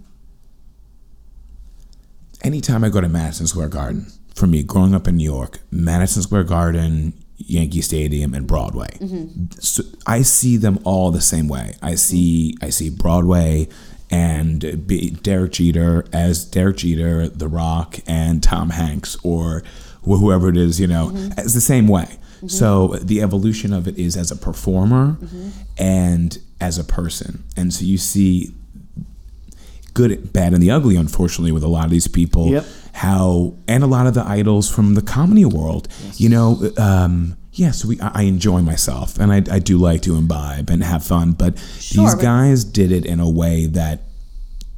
[2.44, 4.08] anytime I go to Madison Square Garden,
[4.40, 9.46] for me, growing up in New York, Madison Square Garden, Yankee Stadium, and Broadway, mm-hmm.
[9.60, 11.76] so I see them all the same way.
[11.82, 13.68] I see I see Broadway
[14.12, 14.88] and
[15.22, 19.64] Derek Jeter as Derek Jeter, The Rock, and Tom Hanks, or
[20.02, 21.40] wh- whoever it is, you know, mm-hmm.
[21.40, 22.08] as the same way.
[22.38, 22.48] Mm-hmm.
[22.48, 25.18] So the evolution of it is as a performer
[25.78, 27.44] and as a person.
[27.56, 28.54] And so you see
[29.94, 32.48] good, bad, and the ugly, unfortunately, with a lot of these people.
[32.48, 32.66] Yep.
[33.00, 35.88] How, and a lot of the idols from the comedy world,
[36.18, 40.18] you know, um, yes, we, I I enjoy myself and I, I do like to
[40.18, 44.02] imbibe and have fun, but Sure, these but- guys did it in a way that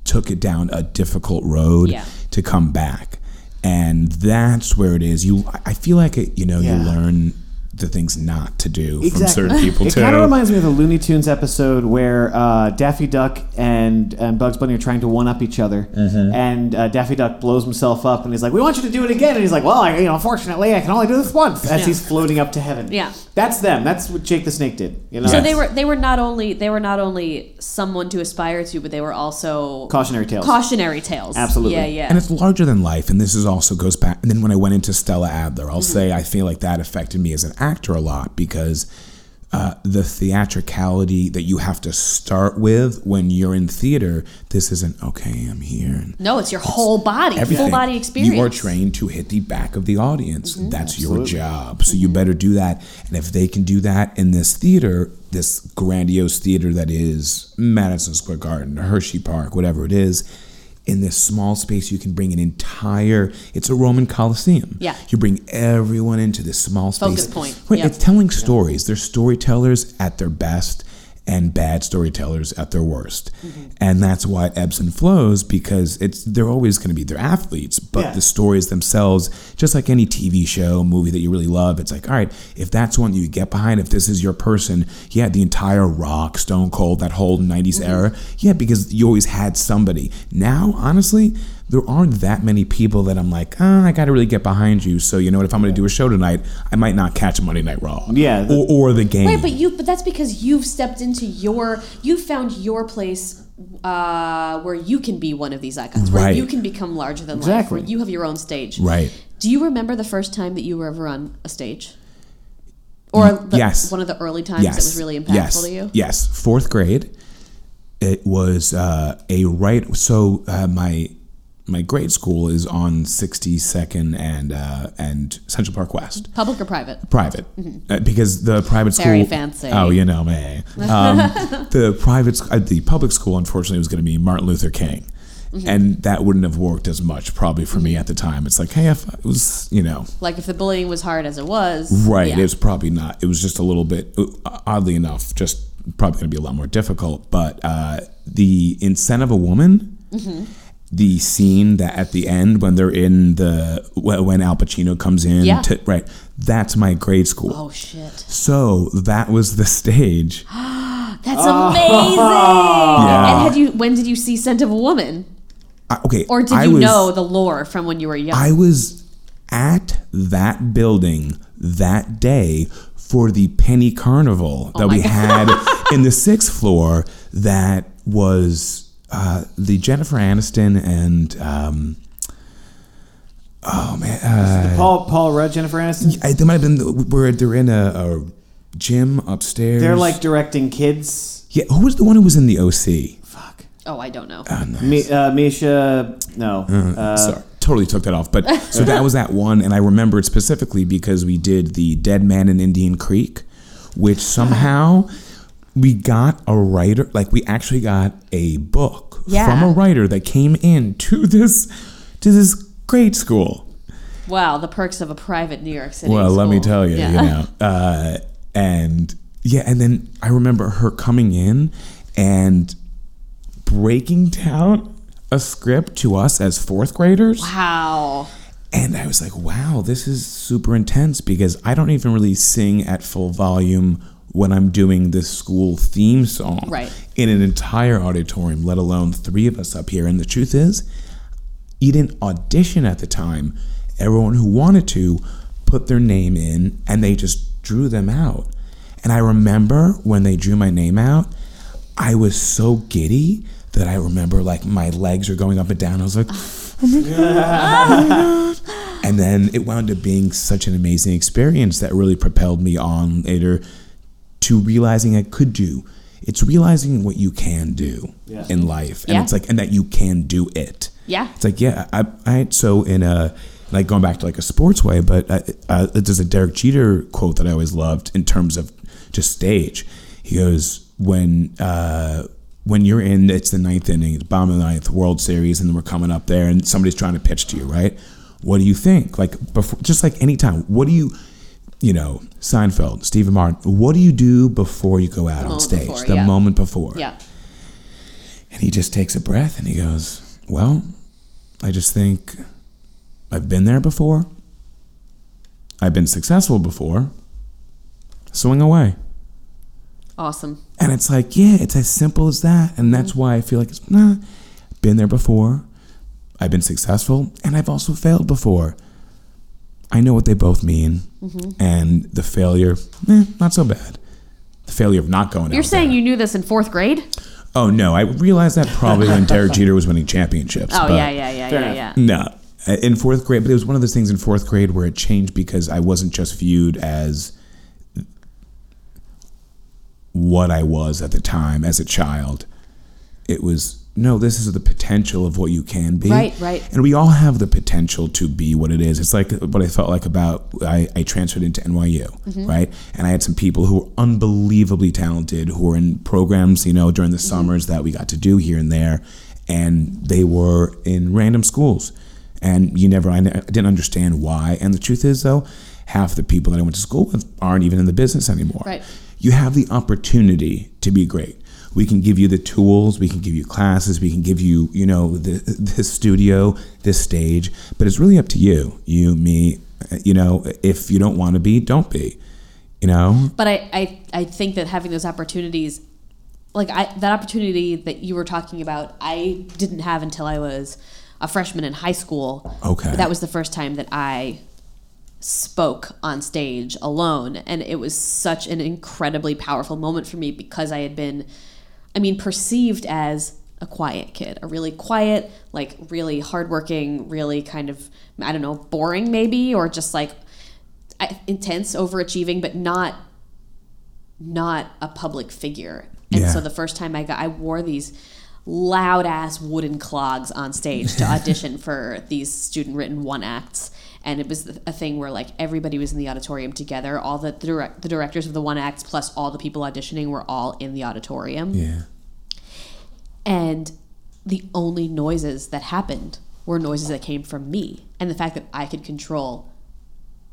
[0.03, 2.05] took it down a difficult road Yeah.
[2.29, 3.17] to come back.
[3.63, 5.25] And that's where it is.
[5.25, 6.77] You, I feel like it, you know, Yeah.
[6.77, 7.33] you learn
[7.73, 10.01] the things not to do from certain people It too.
[10.01, 14.37] kind of reminds me of the Looney Tunes episode where uh, Daffy Duck and, and
[14.37, 16.33] Bugs Bunny are trying to one up each other, Mm-hmm.
[16.35, 19.03] and uh, Daffy Duck blows himself up, and he's like, "We want you to do
[19.05, 21.33] it again," and he's like, "Well, I, you know, unfortunately, I can only do this
[21.33, 21.85] once." As Yeah.
[21.87, 22.91] he's floating up to heaven.
[22.91, 23.11] Yeah.
[23.35, 23.83] that's them.
[23.85, 25.01] That's what Jake the Snake did.
[25.09, 25.43] You know, So Yes.
[25.45, 28.91] they were they were not only they were not only someone to aspire to, but
[28.91, 30.45] they were also cautionary tales.
[30.45, 31.37] cautionary tales.
[31.37, 31.75] Absolutely.
[31.77, 32.07] Yeah, yeah.
[32.09, 33.09] And it's larger than life.
[33.09, 34.19] And this is also goes back.
[34.21, 35.93] And then when I went into Stella Adler, I'll Mm-hmm.
[35.93, 38.91] say I feel like that affected me as an actor a lot because
[39.53, 45.01] uh, the theatricality that you have to start with when you're in theater, this isn't
[45.03, 45.47] okay.
[45.49, 46.05] I'm here.
[46.19, 47.65] No, it's your whole body, everything.
[47.65, 48.31] full body experience.
[48.31, 48.39] Mm-hmm.
[48.39, 50.55] You are trained to hit the back of the audience.
[50.55, 51.83] That's your job.
[51.83, 52.81] So you better do that.
[53.07, 58.13] And if they can do that in this theater, this grandiose theater that is Madison
[58.13, 60.23] Square Garden, Hershey Park, whatever it is,
[60.85, 63.31] in this small space, you can bring an entire.
[63.53, 64.77] It's a Roman Coliseum.
[64.79, 64.95] Yeah.
[65.09, 67.09] You bring everyone into this small space.
[67.09, 67.61] Focus point.
[67.69, 67.79] Right.
[67.79, 67.87] Yeah.
[67.87, 68.87] It's telling stories.
[68.87, 70.83] They're storytellers at their best
[71.27, 73.31] and bad storytellers at their worst.
[73.45, 73.65] Mm-hmm.
[73.79, 77.17] And that's why it ebbs and flows because it's they're always going to be they're
[77.17, 78.13] athletes, but Yeah.
[78.13, 82.09] the stories themselves, just like any TV show, movie that you really love, it's like,
[82.09, 85.41] all right, if that's one you get behind, if this is your person, yeah, the
[85.43, 87.83] entire rock, Stone Cold, that whole 90s Mm-hmm.
[87.91, 90.11] era, yeah, because you always had somebody.
[90.31, 91.35] Now, honestly,
[91.71, 94.83] there aren't that many people that I'm like, ah, I got to really get behind
[94.83, 94.99] you.
[94.99, 97.15] So, you know what, if I'm going to do a show tonight, I might not
[97.15, 98.07] catch Monday Night Raw.
[98.11, 99.27] Yeah, the- or, or the game.
[99.27, 103.41] Right, but you but that's because you've stepped into your you found your place
[103.85, 106.35] uh, where you can be one of these icons, where Right.
[106.35, 107.79] you can become larger than life, Exactly.
[107.79, 108.77] where you have your own stage.
[108.77, 109.09] Right.
[109.39, 111.95] Do you remember the first time that you were ever on a stage?
[113.13, 113.91] Or the, yes.
[113.91, 114.75] one of the early times yes.
[114.75, 115.61] that was really impactful yes.
[115.63, 115.89] to you?
[115.93, 117.15] Yes, fourth grade.
[118.01, 119.95] It was uh, a right.
[119.95, 121.09] So uh, my
[121.71, 126.33] my grade school is on 62nd and uh, and Central Park West.
[126.35, 127.09] Public or private?
[127.09, 127.45] Private,
[127.89, 129.05] uh, because the private school.
[129.05, 129.69] Very fancy.
[129.71, 130.63] Oh, you know me.
[130.77, 131.17] Um,
[131.71, 135.05] the private, uh, the public school, unfortunately, was going to be Martin Luther King,
[135.51, 135.67] Mm-hmm.
[135.67, 138.45] and that wouldn't have worked as much probably for me at the time.
[138.45, 141.37] It's like, hey, if it was, you know, Like if the bullying was hard as
[141.37, 141.91] it was.
[142.07, 142.29] Right.
[142.29, 142.39] yeah.
[142.39, 143.21] It was probably not.
[143.21, 144.15] It was just a little bit,
[144.65, 145.67] oddly enough, just
[145.97, 147.29] probably going to be a lot more difficult.
[147.31, 150.45] But uh, the in Scent of a Woman, Mm-hmm.
[150.91, 155.45] The scene that at the end when they're in the when Al Pacino comes in,
[155.45, 155.61] Yeah.
[155.61, 156.05] to, right?
[156.37, 157.53] That's my grade school.
[157.55, 158.11] Oh shit.
[158.11, 160.45] So that was the stage.
[161.23, 162.17] That's amazing.
[162.17, 163.31] Yeah.
[163.31, 165.25] And had you when did you see Scent of a Woman?
[165.89, 166.25] I, okay.
[166.29, 168.35] Or did I you was, know the lore from when you were young?
[168.37, 169.03] I was
[169.49, 172.65] at that building that day
[172.95, 175.47] for the penny carnival oh that Oh my we had
[175.91, 178.80] in the sixth floor that was
[179.11, 181.95] uh, the Jennifer Aniston and um,
[183.63, 186.23] oh man, uh, Paul Paul Rudd, Jennifer Aniston.
[186.23, 188.25] I, they might have been the- where they're in a, a
[188.77, 189.81] gym upstairs.
[189.81, 191.45] They're like directing kids.
[191.51, 191.65] yeah.
[191.69, 193.23] Who was the one who was in the OC?
[193.25, 193.65] Fuck.
[193.85, 194.43] Oh, I don't know.
[194.49, 194.81] Oh, nice.
[194.81, 196.37] Mi- uh, Mischa.
[196.37, 196.61] No.
[196.69, 198.31] Uh, Sorry, totally took that off.
[198.31, 201.95] But so that was that one, and I remember it specifically because we did the
[201.95, 203.41] Dead Man in Indian Creek,
[203.95, 205.09] which somehow
[205.75, 207.09] we got a writer.
[207.13, 209.45] Like we actually got a book Yeah.
[209.45, 211.67] from a writer that came in to this
[212.21, 212.55] to this
[212.87, 213.67] grade school.
[214.27, 216.11] Wow, the perks of a private New York City.
[216.13, 217.09] Well, let me tell you, Yeah.
[217.11, 218.17] you know, uh,
[218.53, 219.13] and
[219.43, 221.71] yeah, and then I remember her coming in
[222.15, 222.73] and
[223.65, 224.93] breaking down
[225.31, 227.41] a script to us as fourth graders.
[227.41, 228.27] Wow.
[228.73, 232.83] And I was like, wow, this is super intense because I don't even really sing
[232.83, 234.01] at full volume
[234.33, 236.91] when I'm doing this school theme song Right.
[237.15, 240.07] in an entire auditorium, let alone three of us up here.
[240.07, 240.89] And the truth is,
[241.79, 243.57] you didn't audition at the time.
[243.99, 245.19] Everyone who wanted to
[245.65, 248.47] put their name in and they just drew them out.
[249.03, 251.27] And I remember when they drew my name out,
[251.97, 256.01] I was so giddy that I remember like my legs are going up and down.
[256.01, 256.27] I was like,
[256.83, 258.55] oh
[259.03, 263.23] and then it wound up being such an amazing experience that really propelled me on
[263.23, 263.61] later
[264.41, 265.83] to realizing I could do.
[266.23, 268.45] It's realizing what you can do Yeah.
[268.49, 269.23] in life, and Yeah.
[269.23, 270.89] it's like, and that you can do it.
[271.07, 271.27] Yeah.
[271.35, 273.33] It's like, yeah, I, I so in a
[273.71, 275.27] like going back to like a sports way, but
[275.93, 278.71] there's a Derek Jeter quote that I always loved in terms of
[279.13, 279.85] just stage.
[280.21, 282.23] He goes, when uh,
[282.65, 285.67] when you're in, it's the ninth inning, it's bottom of the ninth, World Series, and
[285.69, 287.97] then we're coming up there, and somebody's trying to pitch to you, right?
[288.43, 289.17] What do you think?
[289.17, 291.11] Like before, just like anytime, what do you,
[291.81, 295.87] you know, Seinfeld, Stephen Martin, what do you do before you go out on stage?
[295.87, 296.25] before, the yeah.
[296.25, 296.93] moment before.
[296.95, 297.17] Yeah.
[298.51, 300.83] And he just takes a breath and he goes, Well,
[301.63, 302.35] I just think
[303.31, 304.25] I've been there before.
[305.81, 307.09] I've been successful before.
[308.31, 308.95] Swing away.
[310.17, 310.63] Awesome.
[310.79, 312.77] And it's like, yeah, it's as simple as that.
[312.77, 313.19] And that's mm-hmm.
[313.19, 314.15] why I feel like it's, nah,
[314.81, 315.63] been there before.
[316.39, 318.75] I've been successful and I've also failed before.
[319.91, 321.01] I know what they both mean.
[321.59, 322.75] And the failure,
[323.09, 323.97] eh, not so bad.
[324.65, 325.53] The failure of not going out.
[325.53, 325.97] You're saying there.
[325.97, 327.03] you knew this in fourth grade?
[327.53, 327.93] Oh, no.
[327.93, 330.73] I realized that probably when Derek Jeter was winning championships.
[330.73, 331.93] Oh, but- yeah, yeah, yeah, yeah, yeah.
[331.97, 332.27] No,
[332.67, 334.85] Uh, in fourth grade, but it was one of those things in fourth grade where
[334.85, 337.33] it changed because I wasn't just viewed as
[340.13, 342.45] what I was at the time as a child.
[343.27, 346.09] It was no, this is the potential of what you can be.
[346.09, 346.65] Right, right.
[346.71, 348.99] And we all have the potential to be what it is.
[348.99, 352.45] It's like what I felt like about I, I transferred into NYU, Mm-hmm.
[352.45, 352.73] right?
[352.93, 356.89] And I had some people who were unbelievably talented who were in programs, you know,
[356.91, 357.27] during the Mm-hmm.
[357.35, 359.01] summers that we got to do here and there,
[359.49, 361.91] and they were in random schools,
[362.41, 364.57] and you never I, didn't understand why.
[364.61, 365.45] And the truth is, though,
[365.87, 368.63] half the people that I went to school with aren't even in the business anymore.
[368.65, 368.81] Right.
[369.19, 371.40] You have the opportunity to be great.
[371.73, 374.69] We can give you the tools, we can give you classes, we can give you,
[374.73, 378.81] you know, the this studio, this stage, but it's really up to you.
[378.85, 379.59] You, me,
[379.91, 382.19] uh, you know, if you don't want to be, don't be.
[382.81, 383.29] You know?
[383.35, 385.81] But I, I, I think that having those opportunities,
[386.53, 390.77] like I, that opportunity that you were talking about, I didn't have until I was
[391.21, 392.57] a freshman in high school.
[392.65, 392.95] Okay.
[392.95, 394.39] That was the first time that I
[395.21, 397.37] spoke on stage alone.
[397.37, 401.27] And it was such an incredibly powerful moment for me because I had been,
[401.95, 407.69] I mean, perceived as a quiet kid, a really quiet, like really hardworking, really kind
[407.69, 407.89] of,
[408.19, 410.11] I don't know, boring maybe, or just like
[411.27, 412.95] intense, overachieving, but not
[414.19, 415.85] not a public figure.
[416.11, 416.31] And Yeah.
[416.31, 417.93] so the first time I got, I wore these
[418.45, 423.71] loud ass wooden clogs on stage to audition for these student written one acts.
[424.03, 426.99] And it was a thing where like everybody was in the auditorium together.
[426.99, 430.07] All the the, direct, the directors of the one acts plus all the people auditioning
[430.07, 431.53] were all in the auditorium.
[431.53, 431.81] Yeah.
[433.25, 433.71] And
[434.25, 437.85] the only noises that happened were noises that came from me.
[437.99, 439.50] And the fact that I could control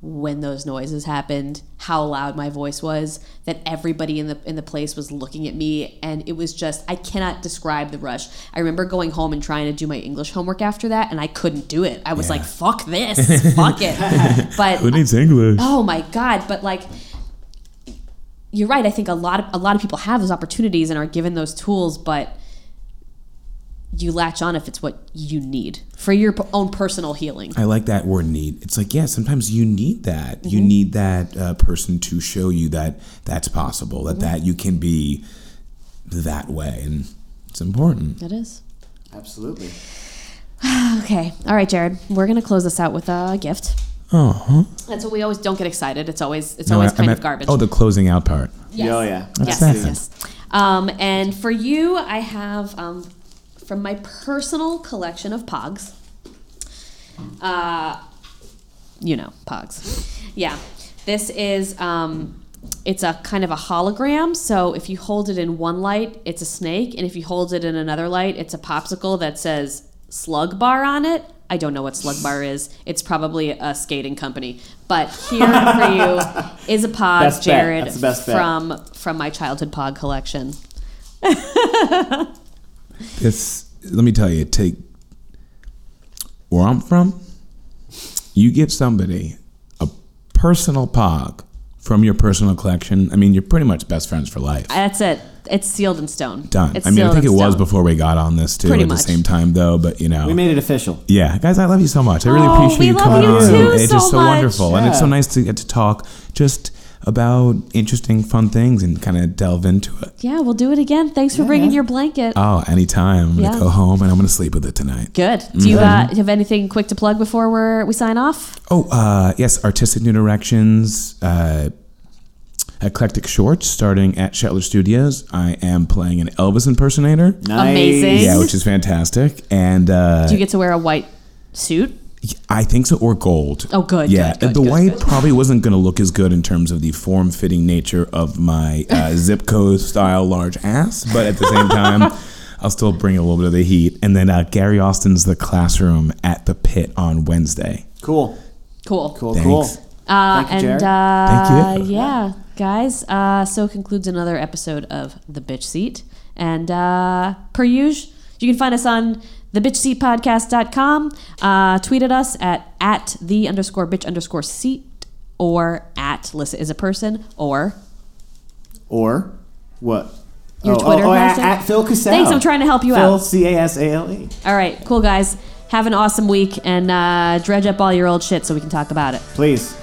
[0.00, 4.62] when those noises happened, how loud my voice was, that everybody in the in the
[4.62, 8.28] place was looking at me and it was just I cannot describe the rush.
[8.54, 11.26] I remember going home and trying to do my English homework after that and I
[11.26, 12.00] couldn't do it.
[12.06, 12.32] I was Yeah.
[12.36, 13.54] like, fuck this.
[13.56, 13.96] fuck it.
[14.56, 15.58] But Who needs English?
[15.60, 16.44] Oh my god!
[16.46, 16.82] But like,
[18.50, 18.86] you're right.
[18.86, 21.34] I think a lot of a lot of people have those opportunities and are given
[21.34, 22.36] those tools, but
[23.96, 27.52] you latch on if it's what you need for your p- own personal healing.
[27.56, 28.62] I like that word need.
[28.62, 30.44] It's like, yeah, sometimes you need that.
[30.44, 34.78] You need that uh, person to show you that that's possible, that that you can
[34.78, 35.24] be
[36.06, 36.80] that way.
[36.84, 37.06] And
[37.48, 38.22] it's important.
[38.22, 38.62] It is.
[39.14, 39.70] Absolutely.
[41.04, 41.32] Okay.
[41.46, 41.98] All right, Jared.
[42.10, 43.78] We're gonna close this out with a gift.
[44.12, 46.08] Oh, That's what we always don't get excited.
[46.08, 47.46] It's always it's no, always I- I kind meant- of garbage.
[47.48, 48.50] Oh, the closing out part.
[48.72, 48.88] Yes.
[48.90, 49.26] Oh yeah.
[49.40, 50.34] Yes, That's yes, yes.
[50.50, 53.06] Um, and for you, I have um,
[53.68, 55.92] from my personal collection of Pogs.
[57.42, 58.02] Uh,
[58.98, 60.18] you know, Pogs.
[60.34, 60.56] Yeah,
[61.04, 62.42] this is um,
[62.86, 64.34] it's a kind of a hologram.
[64.34, 67.52] So if you hold it in one light, it's a snake, and if you hold
[67.52, 71.22] it in another light, it's a popsicle that says Slug Bar on it.
[71.50, 72.70] I don't know what Slug Bar is.
[72.86, 74.60] It's probably a skating company.
[74.86, 76.20] But here for you
[76.74, 77.42] is a Pog, Best.
[77.42, 78.34] Jared, That's the best bet.
[78.34, 80.54] from from my childhood Pog collection.
[83.20, 84.74] This, let me tell you, take
[86.48, 87.20] where I'm from.
[88.34, 89.36] You give somebody
[89.80, 89.88] a
[90.34, 91.44] personal pog
[91.78, 93.10] from your personal collection.
[93.12, 94.66] I mean, you're pretty much best friends for life.
[94.70, 95.20] Uh, that's it.
[95.50, 96.42] It's sealed in stone.
[96.48, 96.76] Done.
[96.76, 97.58] It's I mean, I think it in was stone.
[97.64, 98.68] before we got on this too.
[98.68, 98.98] Pretty at much.
[98.98, 99.78] the same time, though.
[99.78, 101.02] But you know, We made it official.
[101.08, 102.26] Yeah, guys, I love you so much.
[102.26, 103.48] I really Oh, appreciate we you love coming you on.
[103.48, 104.26] too it's so just so much.
[104.34, 106.70] wonderful, and it's so nice to get to talk just
[107.06, 110.12] about interesting, fun things and kind of delve into it.
[110.18, 111.10] Yeah, we'll do it again.
[111.10, 111.76] Thanks for bringing yeah.
[111.76, 112.32] your blanket.
[112.36, 113.30] Oh, anytime.
[113.30, 113.58] I'm gonna Yeah.
[113.58, 115.14] go home and I'm gonna sleep with it tonight.
[115.14, 115.44] Good.
[115.56, 116.16] Do you uh, Mm-hmm.
[116.16, 118.58] have anything quick to plug before we're, we sign off?
[118.70, 121.14] Oh, uh, yes, artistic new directions.
[121.22, 121.70] Uh,
[122.80, 125.26] Eclectic Shorts starting at Shetler Studios.
[125.32, 127.32] I am playing an Elvis impersonator.
[127.42, 127.70] Nice.
[127.70, 128.18] Amazing.
[128.18, 129.42] Yeah, which is fantastic.
[129.50, 131.06] And uh, Do you get to wear a white
[131.52, 131.97] suit?
[132.48, 133.66] I think so, or gold.
[133.72, 135.00] Oh, good, Yeah, good, good, the good, white good.
[135.00, 138.86] probably wasn't going to look as good in terms of the form-fitting nature of my
[138.90, 142.12] uh, zip code style large ass, but at the same time,
[142.60, 143.98] I'll still bring a little bit of the heat.
[144.02, 147.86] And then uh, Gary Austin's The Classroom at the Pit on Wednesday.
[148.02, 148.36] Cool.
[148.86, 149.14] Cool.
[149.16, 149.34] Cool.
[149.34, 149.46] Thanks.
[149.76, 149.84] Cool.
[150.08, 151.94] Uh, Thank you, and uh, Thank you.
[151.94, 153.04] yeah, guys.
[153.04, 156.02] Uh, so concludes another episode of The Bitch Seat.
[156.34, 159.20] And uh, per usual, you can find us on
[159.54, 161.10] thebitchseatpodcast.com.
[161.40, 165.06] Uh, tweet at us at, at the underscore bitch underscore seat
[165.38, 167.74] or at Lyssa is a person or
[168.88, 169.38] Or
[169.80, 170.12] what?
[170.64, 172.12] Your oh, Twitter oh, oh, at, at Phil Casale.
[172.12, 173.18] Thanks, I'm trying to help you Phil, out.
[173.18, 174.28] C A S A L E.
[174.44, 175.36] All right, cool guys.
[175.68, 178.70] Have an awesome week and uh, dredge up all your old shit so we can
[178.70, 179.20] talk about it.
[179.34, 179.76] Please.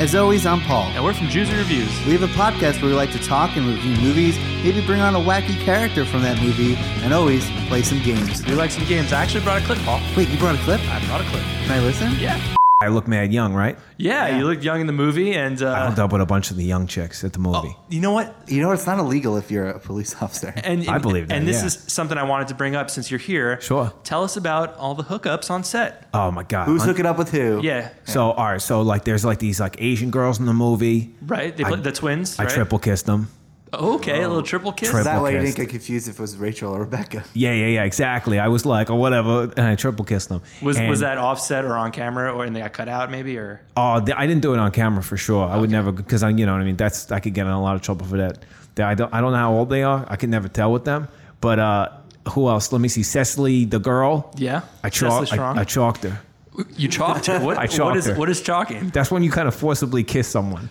[0.00, 0.90] As always, I'm Paul.
[0.94, 1.90] and we're from Juicy Reviews.
[2.06, 5.14] We have a podcast where we like to talk and review movies, maybe bring on
[5.14, 6.74] a wacky character from that movie,
[7.04, 8.42] and always play some games.
[8.46, 9.12] We like some games.
[9.12, 10.00] I actually brought a clip, Paul.
[10.16, 10.80] Wait, you brought a clip?
[10.88, 11.42] I brought a clip.
[11.42, 12.18] Can I listen?
[12.18, 12.40] Yeah.
[12.82, 13.76] I look mad young, right?
[13.98, 16.50] Yeah, you looked young in the movie, and I uh, hooked up with a bunch
[16.50, 17.76] of the young chicks at the movie.
[17.90, 18.34] you know what?
[18.48, 20.54] You know, it's not illegal if you're a police officer.
[20.56, 21.66] And, I believe that, And this yeah.
[21.66, 23.60] is something I wanted to bring up since you're here.
[23.60, 23.92] Sure.
[24.02, 26.08] Tell us about all the hookups on set.
[26.14, 26.64] Oh my god!
[26.68, 27.60] Who's Un- hooking up with who?
[27.62, 27.90] Yeah.
[28.04, 31.14] So all right, so like there's like these like Asian girls in the movie.
[31.20, 31.54] Right.
[31.54, 32.38] They I- play the twins.
[32.40, 32.52] I right?
[32.54, 33.28] triple kissed them.
[33.72, 34.90] Okay, a little triple kiss.
[34.90, 37.22] Triple- That way you didn't get confused if it was Rachel or Rebecca.
[37.34, 38.38] Yeah, yeah, yeah, exactly.
[38.40, 40.42] I was like, oh whatever, and I triple kissed them.
[40.60, 43.36] Was And- was that offset or on camera, or and they got cut out maybe,
[43.38, 45.46] or Oh, th- I didn't do it on camera for sure.
[45.48, 46.76] I would never because I, you know what I mean.
[46.76, 48.38] That's I could get in a lot of trouble for that.
[48.74, 50.04] That I don't I don't know how old they are.
[50.08, 51.06] I can never tell with them.
[51.40, 51.88] But uh,
[52.30, 52.72] who else?
[52.72, 53.02] Let me see.
[53.02, 54.32] Cecily, the girl.
[54.36, 54.62] yeah?
[54.84, 55.28] I Cecily chalked.
[55.28, 55.58] Strong?
[55.58, 56.20] I, I chalked her.
[56.76, 57.28] you chalked.
[57.28, 58.14] What, I what chalked is her.
[58.16, 58.88] what is chalking?
[58.90, 60.70] That's when you kind of forcibly kiss someone.